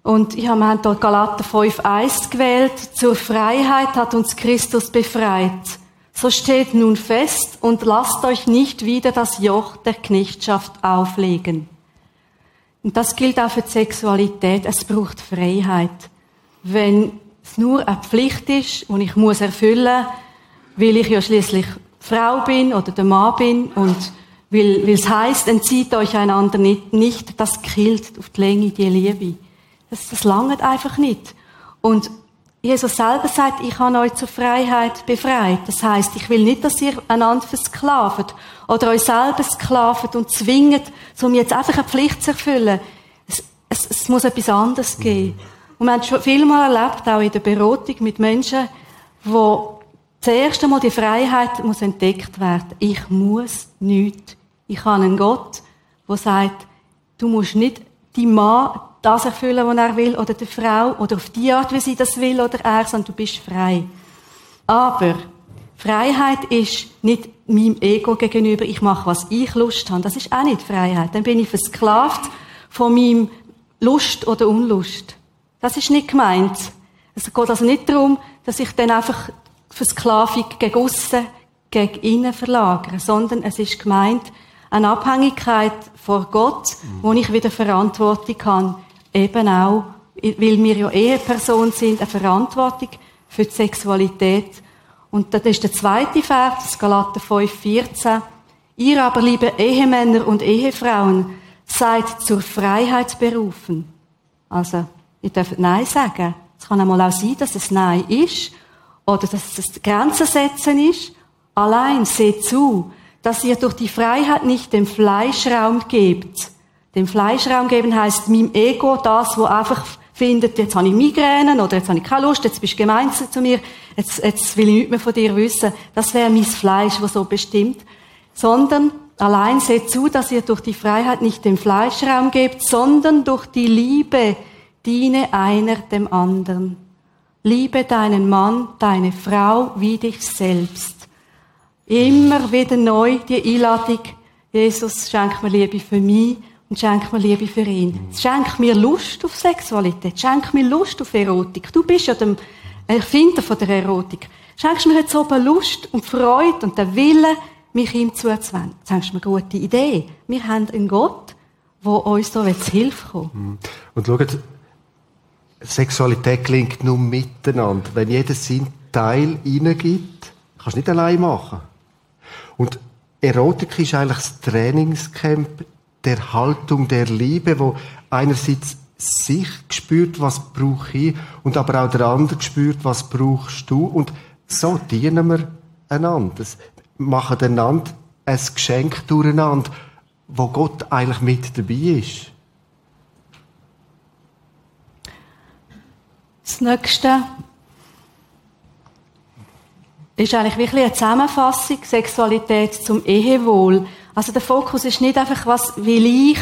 Und 0.05 0.38
ich 0.38 0.46
habe 0.46 0.64
hier 0.64 0.94
Galater 0.94 1.42
5,1 1.42 2.31
gewählt. 2.31 2.79
Zur 2.94 3.16
Freiheit 3.16 3.96
hat 3.96 4.14
uns 4.14 4.37
Christus 4.37 4.90
befreit. 4.90 5.50
So 6.12 6.31
steht 6.31 6.72
nun 6.72 6.94
fest 6.94 7.59
und 7.61 7.83
lasst 7.83 8.24
euch 8.24 8.46
nicht 8.46 8.85
wieder 8.85 9.11
das 9.11 9.38
Joch 9.40 9.77
der 9.79 9.94
Knechtschaft 9.94 10.85
auflegen. 10.85 11.68
Und 12.85 12.97
das 12.97 13.16
gilt 13.16 13.40
auch 13.40 13.51
für 13.51 13.62
die 13.62 13.70
Sexualität. 13.70 14.66
Es 14.66 14.85
braucht 14.85 15.20
Freiheit. 15.20 16.11
Wenn 16.62 17.18
es 17.42 17.59
nur 17.59 17.87
eine 17.88 17.97
Pflicht 18.03 18.49
ist, 18.51 18.88
und 18.88 19.01
ich 19.01 19.16
muss 19.16 19.40
erfüllen, 19.40 20.07
weil 20.77 20.97
ich 20.99 21.09
ja 21.09 21.20
schließlich 21.20 21.66
Frau 21.99 22.42
bin 22.44 22.75
oder 22.75 22.92
der 22.92 23.05
Mann 23.05 23.35
bin 23.37 23.64
und 23.73 23.97
weil, 24.51 24.87
weil 24.87 24.94
es 24.94 25.09
heisst, 25.09 25.49
entzieht 25.49 25.94
euch 25.94 26.14
einander 26.14 26.59
nicht, 26.59 26.92
nicht, 26.92 27.40
das 27.40 27.62
killt 27.62 28.18
auf 28.18 28.29
die 28.29 28.40
Länge 28.42 28.68
die 28.68 28.88
Liebe. 28.88 29.38
Das, 29.88 30.11
das 30.11 30.23
langt 30.23 30.62
einfach 30.62 30.99
nicht. 30.99 31.35
Und 31.81 32.11
Jesus 32.61 32.97
selber 32.97 33.29
sagt, 33.29 33.62
ich 33.64 33.79
habe 33.79 33.99
euch 33.99 34.14
zur 34.14 34.29
Freiheit 34.29 35.07
befreit. 35.07 35.61
Das 35.66 35.83
heißt, 35.83 36.12
ich 36.16 36.29
will 36.29 36.44
nicht, 36.44 36.62
dass 36.62 36.81
ihr 36.81 36.94
einander 37.09 37.47
versklavt 37.47 38.35
oder 38.68 38.90
euch 38.90 39.03
selber 39.03 39.42
sklavt 39.42 40.16
und 40.16 40.31
zwingt, 40.31 40.83
um 41.20 41.35
jetzt 41.35 41.53
einfach 41.53 41.74
eine 41.74 41.85
Pflicht 41.85 42.22
zu 42.22 42.31
erfüllen. 42.31 42.81
Es, 43.29 43.42
es, 43.68 43.90
es 43.90 44.09
muss 44.09 44.24
etwas 44.24 44.48
anderes 44.48 44.98
geben. 44.98 45.38
Und 45.79 45.87
wir 45.87 45.92
haben 45.92 46.03
schon 46.03 46.22
viel 46.22 46.44
mal 46.44 46.72
erlebt, 46.72 47.09
auch 47.09 47.20
in 47.20 47.31
der 47.31 47.40
Beratung 47.40 47.96
mit 48.00 48.18
Menschen, 48.18 48.68
wo 49.24 49.81
zuerst 50.20 50.62
einmal 50.62 50.81
die 50.81 50.90
Freiheit 50.90 51.62
muss 51.64 51.83
entdeckt 51.83 52.40
werden. 52.40 52.74
Ich 52.79 53.11
muss 53.11 53.68
nichts. 53.81 54.37
Ich 54.66 54.85
habe 54.85 55.03
einen 55.03 55.16
Gott, 55.16 55.62
der 56.09 56.16
sagt, 56.16 56.66
du 57.18 57.29
musst 57.29 57.55
nicht 57.55 57.83
die 58.16 58.27
Mann 58.27 58.81
das 59.03 59.27
erfüllen, 59.27 59.66
was 59.66 59.77
er 59.77 59.96
will, 59.96 60.16
oder 60.16 60.33
die 60.33 60.46
Frau, 60.46 60.92
oder 60.98 61.16
auf 61.16 61.29
die 61.31 61.53
Art, 61.53 61.72
wie 61.72 61.81
sie 61.81 61.94
das 61.94 62.18
will, 62.18 62.40
oder 62.40 62.59
er, 62.64 62.87
sondern 62.87 63.09
du 63.09 63.12
bist 63.12 63.37
frei. 63.37 63.85
Aber 64.66 65.16
Freiheit 65.77 66.44
ist 66.48 66.87
nicht 67.03 67.29
meinem 67.46 67.76
Ego 67.80 68.16
gegenüber, 68.16 68.64
ich 68.64 68.80
mache, 68.83 69.07
was 69.07 69.26
ich 69.30 69.54
Lust 69.54 69.90
habe. 69.90 70.02
Das 70.02 70.16
ist 70.16 70.33
auch 70.33 70.44
nicht 70.44 70.62
Freiheit. 70.62 71.14
Dann 71.14 71.22
bin 71.22 71.38
ich 71.38 71.48
versklavt 71.48 72.30
von 72.70 72.94
meinem 72.94 73.30
Lust 73.80 74.26
oder 74.26 74.48
Unlust. 74.48 75.16
Das 75.61 75.76
ist 75.76 75.90
nicht 75.90 76.09
gemeint. 76.09 76.57
Es 77.14 77.33
geht 77.33 77.50
also 77.50 77.64
nicht 77.64 77.88
darum, 77.88 78.18
dass 78.44 78.61
ich 78.61 78.72
dann 78.72 78.90
einfach 78.90 79.30
Versklavung 79.70 80.46
gegen 80.59 80.74
aussen, 80.74 81.26
gegen 81.70 82.00
innen 82.00 82.33
verlagere, 82.33 82.98
sondern 82.98 83.42
es 83.42 83.59
ist 83.59 83.78
gemeint, 83.78 84.22
eine 84.70 84.88
Abhängigkeit 84.88 85.72
vor 85.94 86.28
Gott, 86.30 86.76
wo 87.02 87.12
ich 87.12 87.33
wieder 87.33 87.50
Verantwortung 87.50 88.37
habe 88.44 88.74
eben 89.14 89.48
auch, 89.48 89.85
weil 90.20 90.62
wir 90.62 90.76
ja 90.76 90.90
Eheperson 90.90 91.72
sind, 91.72 92.00
eine 92.00 92.11
Verantwortung 92.11 92.88
für 93.28 93.44
die 93.44 93.50
Sexualität. 93.50 94.62
Und 95.14 95.33
das 95.33 95.42
ist 95.42 95.62
der 95.62 95.70
zweite 95.70 96.24
Vers, 96.24 96.77
Galater 96.77 97.20
5, 97.20 97.48
14. 97.48 98.20
Ihr 98.77 99.05
aber, 99.05 99.22
liebe 99.22 99.53
Ehemänner 99.59 100.27
und 100.27 100.42
Ehefrauen, 100.42 101.38
seid 101.64 102.20
zur 102.20 102.40
Freiheit 102.40 103.16
berufen. 103.20 103.94
Also, 104.48 104.87
ihr 105.22 105.31
dürft 105.31 105.57
Nein 105.57 105.87
sagen. 105.87 106.35
Es 106.59 106.66
kann 106.66 106.81
einmal 106.81 107.00
auch 107.00 107.12
sein, 107.12 107.37
dass 107.38 107.55
es 107.55 107.70
Nein 107.70 108.03
ist, 108.09 108.50
oder 109.07 109.29
dass 109.29 109.57
es 109.57 109.81
Grenzen 109.81 110.27
setzen 110.27 110.81
ist. 110.81 111.12
Allein 111.55 112.05
seht 112.07 112.44
zu, 112.44 112.90
dass 113.22 113.44
ihr 113.44 113.55
durch 113.55 113.74
die 113.74 113.87
Freiheit 113.87 114.44
nicht 114.44 114.72
dem 114.72 114.85
Fleisch 114.85 115.46
Raum 115.46 115.83
gebt, 115.87 116.50
dem 116.96 117.07
Fleischraum 117.07 117.68
geben 117.68 117.94
heißt 117.94 118.29
meinem 118.29 118.53
Ego 118.53 118.96
das, 118.96 119.38
wo 119.38 119.44
einfach 119.44 119.87
findet, 120.14 120.57
jetzt 120.59 120.77
habe 120.77 120.87
ich 120.87 120.94
Migräne 120.94 121.61
oder 121.62 121.77
jetzt 121.77 121.88
habe 121.88 121.98
ich 121.98 122.05
keine 122.05 122.27
Lust, 122.27 122.44
jetzt 122.44 122.61
bist 122.61 122.74
du 122.74 122.77
gemein 122.77 123.11
zu 123.12 123.40
mir, 123.40 123.59
jetzt, 123.96 124.22
jetzt 124.22 124.57
will 124.57 124.68
ich 124.68 124.74
nichts 124.74 124.90
mehr 124.90 125.00
von 125.00 125.12
dir 125.12 125.37
wissen. 125.37 125.72
Das 125.92 126.14
wäre 126.14 126.31
mein 126.31 126.44
Fleisch, 126.44 126.94
was 127.00 127.12
so 127.12 127.24
bestimmt. 127.24 127.79
Sondern 128.33 128.92
allein 129.18 129.59
seht 129.59 129.90
zu, 129.90 130.09
dass 130.09 130.31
ihr 130.31 130.42
durch 130.42 130.61
die 130.61 130.72
Freiheit 130.72 131.20
nicht 131.20 131.44
dem 131.44 131.59
Fleischraum 131.59 132.31
gebt, 132.31 132.62
sondern 132.62 133.24
durch 133.24 133.46
die 133.46 133.66
Liebe 133.66 134.37
diene 134.87 135.33
einer 135.33 135.77
dem 135.77 136.11
anderen. 136.12 136.77
Liebe 137.42 137.83
deinen 137.85 138.29
Mann, 138.29 138.68
deine 138.79 139.11
Frau 139.11 139.72
wie 139.77 139.98
dich 139.98 140.20
selbst. 140.24 141.09
Immer 141.87 142.53
wieder 142.53 142.77
neu 142.77 143.18
die 143.29 143.42
Einladung, 143.55 143.98
Jesus, 144.53 145.11
schenk 145.11 145.42
mir 145.42 145.50
Liebe 145.50 145.81
für 145.81 146.00
mich 146.00 146.38
und 146.75 146.81
schenk 146.81 147.13
mir 147.13 147.21
Liebe 147.21 147.47
für 147.47 147.61
ihn. 147.61 148.09
Schenk 148.13 148.59
mir 148.59 148.75
Lust 148.75 149.25
auf 149.25 149.37
Sexualität. 149.37 150.19
Schenk 150.19 150.53
mir 150.55 150.69
Lust 150.69 151.01
auf 151.01 151.15
Erotik. 151.15 151.73
Du 151.73 151.85
bist 151.85 152.09
ja 152.09 152.15
der 152.15 152.35
Erfinder 152.89 153.43
von 153.43 153.57
der 153.59 153.69
Erotik. 153.69 154.29
Schenkst 154.57 154.85
mir 154.89 154.95
jetzt 154.95 155.15
oben 155.15 155.45
Lust 155.45 155.89
und 155.95 156.05
Freude 156.05 156.59
und 156.67 156.77
den 156.77 156.97
Willen, 156.97 157.37
mich 157.75 157.95
ihm 157.95 158.13
zuzuwenden. 158.13 158.75
Schenkst 158.89 159.15
mir 159.15 159.21
gute 159.21 159.57
Idee. 159.57 160.09
Wir 160.27 160.45
haben 160.49 160.69
einen 160.71 160.89
Gott, 160.89 161.37
der 161.85 162.07
uns 162.07 162.33
da 162.33 162.45
zu 162.45 162.73
Hilfe 162.73 163.09
kommt. 163.09 163.35
Mhm. 163.37 163.59
Und 163.95 164.07
schaut, 164.09 164.37
Sexualität 165.61 166.43
klingt 166.43 166.83
nur 166.83 166.99
miteinander. 166.99 167.89
Wenn 167.95 168.11
jeder 168.11 168.35
seinen 168.35 168.67
Teil 168.91 169.39
hineingibt, 169.45 170.33
kannst 170.59 170.75
du 170.75 170.81
nicht 170.81 170.89
allein 170.89 171.21
machen. 171.21 171.61
Und 172.57 172.81
Erotik 173.21 173.79
ist 173.79 173.95
eigentlich 173.95 174.19
das 174.19 174.41
Trainingscamp 174.41 175.65
der 176.05 176.33
Haltung 176.33 176.88
der 176.88 177.07
Liebe, 177.07 177.59
wo 177.59 177.77
einerseits 178.11 178.77
sich 178.97 179.49
spürt, 179.71 180.21
was 180.21 180.53
brauche 180.53 180.97
ich, 180.97 181.17
und 181.43 181.57
aber 181.57 181.83
auch 181.83 181.90
der 181.90 182.07
andere 182.07 182.40
spürt, 182.40 182.85
was 182.85 183.09
brauchst 183.09 183.71
du. 183.71 183.85
Und 183.85 184.12
so 184.47 184.79
dienen 184.90 185.29
wir 185.29 185.49
einander. 185.88 186.45
Wir 186.97 187.07
machen 187.07 187.40
einander 187.40 187.90
ein 188.25 188.40
Geschenk 188.55 189.07
durcheinander, 189.07 189.71
wo 190.29 190.49
Gott 190.49 190.90
eigentlich 190.90 191.21
mit 191.21 191.59
dabei 191.59 191.75
ist. 191.75 192.31
Das 196.45 196.61
nächste 196.61 197.23
ist 200.17 200.35
eigentlich 200.35 200.57
wirklich 200.57 200.85
eine 200.85 200.93
Zusammenfassung 200.93 201.79
Sexualität 201.83 202.75
zum 202.75 203.05
Ehewohl. 203.05 203.87
Also 204.14 204.33
der 204.33 204.42
Fokus 204.42 204.85
ist 204.85 205.00
nicht 205.00 205.18
einfach, 205.18 205.46
was 205.46 205.72
will 205.77 206.07
ich 206.07 206.38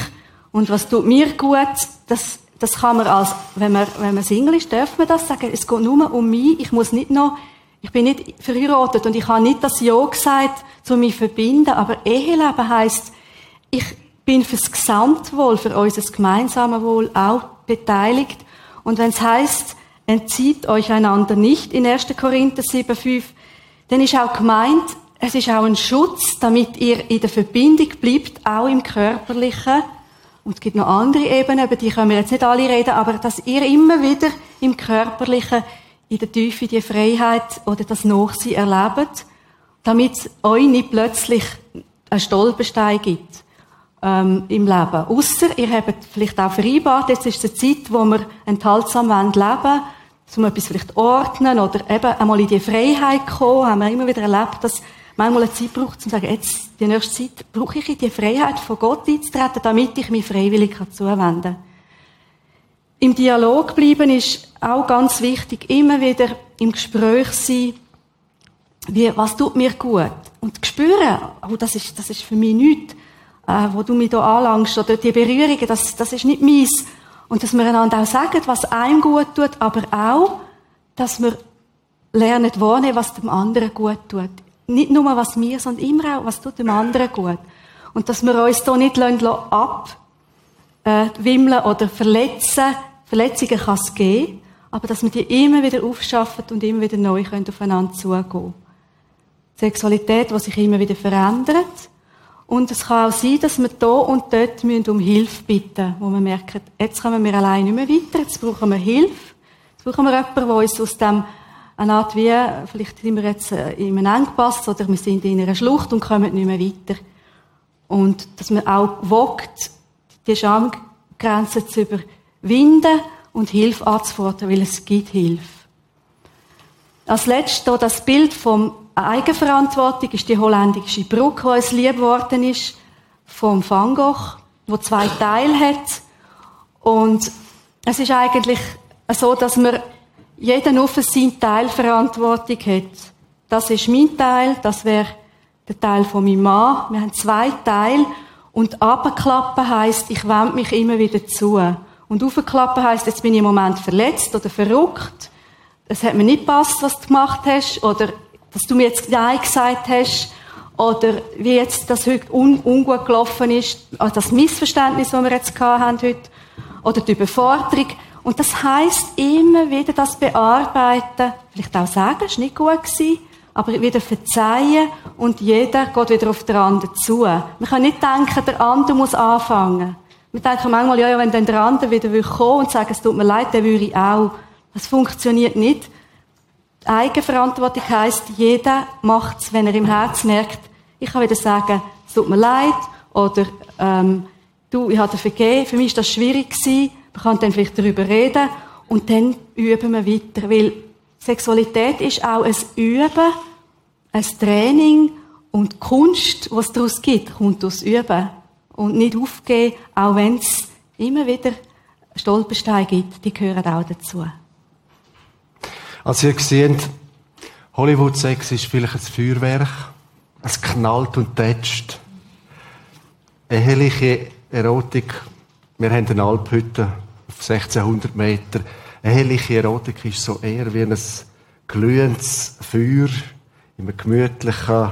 und 0.53 0.69
was 0.69 0.89
tut 0.89 1.07
mir 1.07 1.33
gut. 1.33 1.69
Das, 2.07 2.39
das 2.59 2.73
kann 2.73 2.99
man 2.99 3.07
als, 3.07 3.35
wenn 3.55 3.73
man, 3.73 3.87
wenn 3.99 4.15
man 4.15 4.25
Single 4.25 4.55
ist, 4.55 4.73
darf 4.73 4.99
man 4.99 5.09
das 5.09 5.27
sagen. 5.27 5.51
Es 5.53 5.67
geht 5.67 5.81
nur 5.81 6.13
um 6.13 6.29
mich. 6.29 6.61
Ich 6.61 6.73
muss 6.73 6.93
nicht 6.93 7.11
noch, 7.11 7.39
ich 7.81 7.91
bin 7.91 8.05
nicht 8.05 8.35
verheiratet 8.43 9.07
und 9.07 9.17
ich 9.17 9.27
habe 9.27 9.43
nicht 9.43 9.65
das 9.65 9.81
Ja 9.81 10.05
gesagt, 10.05 10.65
zu 10.83 10.97
mich 10.97 11.17
verbinden. 11.17 11.71
Aber 11.71 12.05
Eheleben 12.05 12.69
heisst, 12.69 13.13
ich 13.71 13.85
bin 14.25 14.45
fürs 14.45 14.71
Gesamtwohl, 14.71 15.57
für 15.57 15.77
unser 15.77 16.03
gemeinsames 16.03 16.83
Wohl 16.83 17.11
auch 17.15 17.45
beteiligt. 17.67 18.39
Und 18.85 18.99
wenn 18.99 19.11
es 19.11 19.21
heisst, 19.21 19.77
entzieht 20.07 20.69
euch 20.69 20.93
einander 20.93 21.37
nicht 21.37 21.73
in 21.73 21.87
1. 21.87 22.09
Korinther 22.21 22.63
7, 22.63 22.95
5, 22.95 23.33
dann 23.89 24.01
ist 24.01 24.15
auch 24.15 24.33
gemeint, 24.33 24.85
es 25.25 25.37
ist 25.37 25.49
auch 25.51 25.63
ein 25.63 25.77
Schutz, 25.77 26.41
damit 26.41 26.79
ihr 26.79 27.09
in 27.09 27.21
der 27.21 27.29
Verbindung 27.29 27.91
bleibt, 28.01 28.45
auch 28.45 28.67
im 28.67 28.83
Körperlichen. 28.83 29.85
Und 30.43 30.55
es 30.55 30.61
gibt 30.61 30.75
noch 30.75 30.89
andere 30.89 31.25
Ebenen, 31.25 31.65
über 31.65 31.77
die 31.77 31.91
können 31.91 32.11
wir 32.11 32.17
jetzt 32.17 32.33
nicht 32.33 32.43
alle 32.43 32.69
reden, 32.69 32.91
aber 32.91 33.13
dass 33.13 33.47
ihr 33.47 33.65
immer 33.65 34.03
wieder 34.03 34.27
im 34.61 34.77
Körperlichen, 34.77 35.63
in 36.09 36.19
der 36.19 36.33
Tiefe 36.33 36.67
die 36.67 36.83
Freiheit 36.83 37.61
oder 37.67 37.85
das 37.85 38.05
Nachsein 38.05 38.55
erlebt, 38.55 39.25
damit 39.85 40.13
es 40.15 40.31
euch 40.43 40.67
nicht 40.67 40.91
plötzlich 40.91 41.45
einen 42.11 42.21
Stolperstein 42.21 43.01
gibt 43.01 43.45
ähm, 44.03 44.47
im 44.49 44.67
Leben. 44.67 45.07
Ausser 45.07 45.57
ihr 45.57 45.71
habt 45.71 46.05
vielleicht 46.13 46.41
auch 46.41 46.51
vereinbart, 46.51 47.11
jetzt 47.11 47.27
ist 47.27 47.45
die 47.45 47.55
Zeit, 47.55 47.93
wo 47.93 48.05
wir 48.05 48.27
enthaltsam 48.45 49.07
leben 49.07 49.37
wollen, 49.37 49.83
um 50.37 50.45
etwas 50.47 50.67
vielleicht 50.67 50.97
ordnen 50.97 51.61
oder 51.61 51.89
eben 51.89 52.13
einmal 52.13 52.41
in 52.41 52.49
die 52.49 52.59
Freiheit 52.59 53.25
kommen, 53.29 53.69
haben 53.69 53.81
wir 53.83 53.89
immer 53.89 54.07
wieder 54.09 54.23
erlebt, 54.23 54.59
dass 54.63 54.83
manchmal 55.17 55.43
eine 55.45 55.53
Zeit 55.53 55.73
braucht, 55.73 55.95
um 55.95 56.01
zu 56.01 56.09
sagen, 56.09 56.31
jetzt, 56.31 56.71
die 56.81 56.87
nächste 56.87 57.15
Zeit 57.15 57.53
brauche 57.53 57.79
ich 57.79 57.89
in 57.89 57.99
die 57.99 58.11
Freiheit 58.11 58.59
von 58.59 58.79
Gott 58.79 59.09
einzutreten, 59.09 59.61
damit 59.63 59.97
ich 59.99 60.11
mich 60.11 60.25
freiwillig 60.25 60.77
zuwenden 60.93 61.43
kann. 61.43 61.57
Im 62.99 63.15
Dialog 63.15 63.75
bleiben 63.75 64.11
ist 64.11 64.53
auch 64.61 64.87
ganz 64.87 65.21
wichtig, 65.21 65.69
immer 65.69 66.01
wieder 66.01 66.37
im 66.59 66.71
Gespräch 66.71 67.29
sein, 67.33 67.75
wie, 68.89 69.17
was 69.17 69.37
tut 69.37 69.57
mir 69.57 69.73
gut? 69.75 70.13
Und 70.41 70.65
spüren, 70.65 71.19
oh, 71.49 71.57
das 71.57 71.75
ist, 71.75 71.99
das 71.99 72.11
ist 72.11 72.23
für 72.23 72.35
mich 72.35 72.55
nichts, 72.55 72.95
äh, 73.47 73.69
wo 73.73 73.83
du 73.83 73.95
mich 73.95 74.11
da 74.11 74.39
anlangst, 74.39 74.77
oder 74.79 74.97
die 74.97 75.13
Berührungen, 75.13 75.67
das, 75.67 75.97
das 75.97 76.13
ist 76.13 76.25
nicht 76.25 76.43
meins. 76.43 76.85
Und 77.29 77.43
dass 77.43 77.53
wir 77.53 77.65
einander 77.65 78.01
auch 78.01 78.07
sagen, 78.07 78.41
was 78.47 78.65
einem 78.67 79.01
gut 79.01 79.35
tut, 79.35 79.51
aber 79.59 79.83
auch, 79.91 80.41
dass 80.97 81.21
wir 81.21 81.37
lernen 82.13 82.53
wahrnehmen, 82.57 82.97
was 82.97 83.15
dem 83.15 83.29
anderen 83.29 83.73
gut 83.73 83.99
tut. 84.09 84.31
Nicht 84.67 84.91
nur 84.91 85.05
was 85.05 85.37
mir, 85.37 85.59
sondern 85.59 85.85
immer 85.85 86.19
auch, 86.19 86.25
was 86.25 86.41
tut 86.41 86.59
dem 86.59 86.71
anderen 86.71 87.11
gut. 87.13 87.39
Und 87.95 88.09
dass 88.09 88.23
wir 88.23 88.45
uns 88.45 88.63
da 88.63 88.77
nicht 88.77 88.99
ab, 88.99 89.97
äh, 90.85 91.09
oder 91.65 91.89
verletzen. 91.89 92.75
Verletzungen 93.05 93.59
kann 93.59 93.75
es 93.75 93.95
geben, 93.95 94.41
aber 94.71 94.89
dass 94.89 95.03
wir 95.03 95.11
die 95.11 95.45
immer 95.45 95.63
wieder 95.63 95.85
aufschaffen 95.85 96.45
und 96.51 96.63
immer 96.63 96.81
wieder 96.81 96.97
neu 96.97 97.23
können 97.23 97.47
aufeinander 97.47 97.93
zugehen. 97.93 98.55
Sexualität, 99.57 100.31
die 100.31 100.39
sich 100.39 100.57
immer 100.57 100.79
wieder 100.79 100.95
verändert. 100.95 101.91
Und 102.47 102.71
es 102.71 102.85
kann 102.87 103.09
auch 103.09 103.15
sein, 103.15 103.39
dass 103.41 103.59
wir 103.59 103.69
da 103.69 103.87
und 103.87 104.25
dort 104.33 104.65
um 104.89 104.99
Hilfe 104.99 105.43
bitten 105.45 105.87
müssen, 105.87 105.97
wo 106.01 106.11
wir 106.11 106.21
merken, 106.21 106.61
jetzt 106.79 107.01
kommen 107.01 107.23
wir 107.23 107.35
allein 107.35 107.65
nicht 107.65 107.75
mehr 107.75 107.89
weiter, 107.89 108.19
jetzt 108.21 108.41
brauchen 108.41 108.71
wir 108.71 108.77
Hilfe. 108.77 109.35
Jetzt 109.73 109.85
brauchen 109.85 110.05
wir 110.05 110.13
jemanden, 110.13 110.35
der 110.35 110.55
uns 110.55 110.81
aus 110.81 110.97
dem, 110.97 111.25
eine 111.83 111.95
Art 111.95 112.15
wie, 112.15 112.33
vielleicht 112.71 113.01
sind 113.01 113.17
wir 113.17 113.25
jetzt 113.25 113.51
äh, 113.51 113.73
in 113.73 113.99
einem 113.99 114.23
Engpass 114.23 114.69
oder 114.69 114.87
wir 114.87 114.97
sind 114.97 115.25
in 115.25 115.41
einer 115.41 115.55
Schlucht 115.55 115.93
und 115.93 116.01
kommen 116.01 116.33
nicht 116.33 116.47
mehr 116.47 116.61
weiter. 116.61 117.01
Und 117.89 118.29
dass 118.37 118.51
man 118.51 118.67
auch 118.67 118.99
wagt, 119.03 119.71
die 120.27 120.37
Schamgrenzen 120.37 121.69
zu 121.69 121.83
überwinden 121.83 123.01
und 123.33 123.51
Hilfe 123.51 123.87
anzufordern, 123.87 124.49
weil 124.49 124.63
es 124.63 124.85
gibt 124.85 125.09
Hilfe. 125.09 125.43
Als 127.07 127.27
letztes 127.27 127.79
das 127.81 128.05
Bild 128.05 128.33
vom 128.33 128.75
Eigenverantwortung 128.95 130.11
ist 130.13 130.29
die 130.29 130.39
holländische 130.39 131.05
Brücke, 131.05 131.43
die 131.43 131.49
uns 131.49 131.73
lieb 131.73 131.97
geworden 131.97 132.45
ist, 132.45 132.77
vom 133.27 133.69
Van 133.69 133.95
Gogh, 133.97 134.37
wo 134.69 134.77
zwei 134.77 135.09
Teile 135.09 135.59
hat. 135.59 136.03
Und 136.81 137.31
es 137.85 137.99
ist 137.99 138.11
eigentlich 138.13 138.61
so, 139.11 139.35
dass 139.35 139.57
man 139.57 139.81
jeder 140.43 140.73
nur 140.73 140.89
für 140.89 141.03
seinen 141.03 141.39
Teil 141.39 141.69
Verantwortung 141.69 142.59
hat. 142.59 143.13
Das 143.49 143.71
ist 143.71 143.87
mein 143.87 144.17
Teil, 144.17 144.57
das 144.61 144.85
wäre 144.85 145.07
der 145.69 145.79
Teil 145.79 146.05
von 146.05 146.25
meinem 146.25 146.43
Mann. 146.43 146.87
Wir 146.91 147.01
haben 147.01 147.13
zwei 147.13 147.51
Teile. 147.65 148.05
Und 148.51 148.83
abklappen 148.83 149.69
heisst, 149.69 150.11
ich 150.11 150.27
wende 150.27 150.55
mich 150.55 150.73
immer 150.73 150.99
wieder 150.99 151.25
zu. 151.27 151.61
Und 152.09 152.25
aufklappen 152.25 152.83
heisst, 152.83 153.07
jetzt 153.07 153.23
bin 153.23 153.35
ich 153.35 153.39
im 153.39 153.45
Moment 153.45 153.79
verletzt 153.79 154.35
oder 154.35 154.51
verrückt. 154.51 155.31
Es 155.87 156.03
hat 156.03 156.15
mir 156.15 156.25
nicht 156.25 156.41
gepasst, 156.41 156.83
was 156.83 157.01
du 157.01 157.07
gemacht 157.07 157.43
hast. 157.45 157.83
Oder 157.85 158.09
dass 158.53 158.63
du 158.63 158.75
mir 158.75 158.89
jetzt 158.89 159.09
Nein 159.09 159.41
gesagt 159.41 159.89
hast 159.89 160.33
oder 160.77 161.15
wie 161.39 161.55
jetzt 161.55 161.89
das 161.89 162.07
heute 162.07 162.33
un 162.33 162.59
ungut 162.65 163.07
gelaufen 163.07 163.51
ist, 163.51 163.87
also 163.99 164.15
das 164.15 164.33
Missverständnis, 164.33 165.11
das 165.11 165.23
wir 165.23 165.31
jetzt 165.31 165.59
haben 165.61 165.99
heute, 166.03 166.31
oder 166.83 167.01
die 167.01 167.13
Überforderung. 167.13 167.87
Und 168.25 168.39
das 168.39 168.63
heißt 168.63 169.19
immer 169.19 169.69
wieder 169.69 169.93
das 169.93 170.17
bearbeiten, 170.17 171.33
vielleicht 171.53 171.77
auch 171.77 171.87
sagen, 171.87 172.21
war 172.21 172.39
nicht 172.39 172.55
gut 172.55 172.83
gewesen, 172.83 173.19
aber 173.55 173.73
wieder 173.81 174.01
verzeihen 174.01 174.89
und 175.19 175.41
jeder 175.41 175.87
geht 175.87 176.11
wieder 176.11 176.31
auf 176.31 176.45
den 176.45 176.57
anderen 176.57 176.95
zu. 176.95 177.19
Man 177.19 177.69
kann 177.69 177.83
nicht 177.83 178.03
denken, 178.03 178.45
der 178.47 178.61
andere 178.61 178.97
muss 178.97 179.15
anfangen. 179.15 179.97
Wir 180.31 180.41
denken 180.41 180.71
manchmal, 180.71 180.99
ja, 180.99 181.09
ja, 181.09 181.19
wenn 181.19 181.31
dann 181.31 181.45
der 181.45 181.61
andere 181.61 181.91
wieder 181.91 182.09
kommen 182.23 182.61
und 182.61 182.71
sagen, 182.71 182.89
es 182.91 183.03
tut 183.03 183.17
mir 183.17 183.25
leid, 183.25 183.49
dann 183.53 183.65
würde 183.65 183.85
ich 183.85 183.95
auch. 183.95 184.31
Das 184.73 184.87
funktioniert 184.87 185.57
nicht. 185.57 185.91
Eigenverantwortung 186.87 187.83
heißt, 187.87 188.25
jeder 188.39 188.87
macht 189.03 189.41
es, 189.41 189.53
wenn 189.53 189.67
er 189.67 189.75
im 189.75 189.85
Herz 189.85 190.25
merkt, 190.25 190.59
ich 190.99 191.13
kann 191.13 191.23
wieder 191.23 191.35
sagen, 191.35 191.83
es 192.07 192.15
tut 192.15 192.29
mir 192.29 192.37
leid, 192.37 192.73
oder 193.13 193.45
ähm, 193.79 194.27
du, 194.71 194.89
ich 194.89 194.99
habe 194.99 195.13
dir 195.13 195.19
vergeben, 195.19 195.67
für 195.67 195.77
mich 195.77 195.89
ist 195.89 195.99
das 195.99 196.09
schwierig 196.09 196.51
gewesen, 196.51 196.91
man 197.15 197.23
kann 197.23 197.39
dann 197.41 197.53
vielleicht 197.53 197.79
darüber 197.79 198.07
reden 198.09 198.49
und 198.89 199.09
dann 199.09 199.37
üben 199.55 199.93
wir 199.93 200.07
weiter, 200.07 200.49
weil 200.49 200.73
Sexualität 201.19 202.01
ist 202.01 202.25
auch 202.25 202.43
ein 202.43 202.55
Üben, 202.77 203.33
ein 204.13 204.27
Training 204.39 205.11
und 205.51 205.79
Kunst, 205.79 206.51
was 206.51 206.67
es 206.67 206.73
daraus 206.73 207.03
gibt, 207.03 207.35
kommt 207.35 207.65
aus 207.65 207.83
Üben 207.83 208.29
und 208.75 208.97
nicht 208.97 209.17
aufgeben, 209.17 209.77
auch 209.95 210.17
wenn 210.17 210.39
es 210.39 210.69
immer 210.99 211.27
wieder 211.27 211.53
Stolpersteine 212.17 212.87
gibt, 212.87 213.25
die 213.25 213.33
gehören 213.33 213.65
auch 213.65 213.85
dazu. 213.85 214.27
Also 216.05 216.29
ihr 216.29 216.39
seht, 216.39 216.89
Hollywood-Sex 217.75 218.53
ist 218.53 218.67
vielleicht 218.67 218.95
ein 218.95 219.01
Feuerwerk. 219.01 219.69
Es 220.43 220.61
knallt 220.61 221.17
und 221.17 221.37
tätscht. 221.37 221.99
Eheliche 223.49 224.27
Erotik. 224.51 225.15
Wir 225.79 225.91
haben 225.91 226.07
eine 226.07 226.23
Alphütte 226.23 226.93
auf 227.33 227.51
1600 227.51 228.15
Meter. 228.15 228.61
Eheliche 229.03 229.57
Erotik 229.57 230.05
ist 230.05 230.23
so 230.23 230.39
eher 230.41 230.73
wie 230.73 230.83
ein 230.83 230.97
glühendes 231.67 232.57
Feuer 232.61 233.09
in 233.79 233.85
einer 233.85 233.93
gemütlichen 233.93 234.91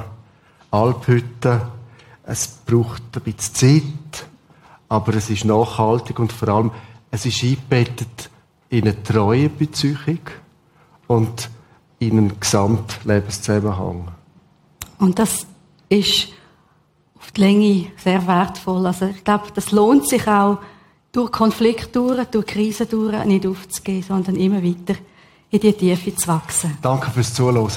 Alphütte. 0.70 1.68
Es 2.24 2.48
braucht 2.66 3.02
ein 3.16 3.22
bisschen 3.22 3.54
Zeit, 3.54 4.26
aber 4.88 5.14
es 5.14 5.30
ist 5.30 5.44
nachhaltig 5.44 6.18
und 6.18 6.32
vor 6.32 6.48
allem, 6.48 6.70
es 7.10 7.26
ist 7.26 7.42
eingebettet 7.42 8.30
in 8.68 8.82
eine 8.82 9.02
treue 9.02 9.48
Beziehung 9.48 10.20
und 11.06 11.50
in 11.98 12.18
einen 12.18 12.40
Gesamtlebenszusammenhang. 12.40 14.08
Und 14.98 15.18
das 15.18 15.46
ist 15.88 16.28
auf 17.18 17.30
die 17.32 17.40
Länge 17.40 17.86
sehr 17.96 18.26
wertvoll. 18.26 18.86
Also 18.86 19.06
ich 19.06 19.24
glaube, 19.24 19.48
das 19.54 19.72
lohnt 19.72 20.08
sich 20.08 20.26
auch, 20.26 20.58
durch 21.12 21.32
Konflikte 21.32 21.88
durch, 21.92 22.24
durch 22.26 22.46
Krisen 22.46 22.88
durch, 22.88 23.24
nicht 23.24 23.46
aufzugehen, 23.46 24.02
sondern 24.02 24.36
immer 24.36 24.62
weiter 24.62 24.98
in 25.50 25.60
die 25.60 25.72
Tiefe 25.72 26.14
zu 26.14 26.28
wachsen. 26.28 26.78
Danke 26.80 27.10
fürs 27.10 27.34
Zuhören. 27.34 27.68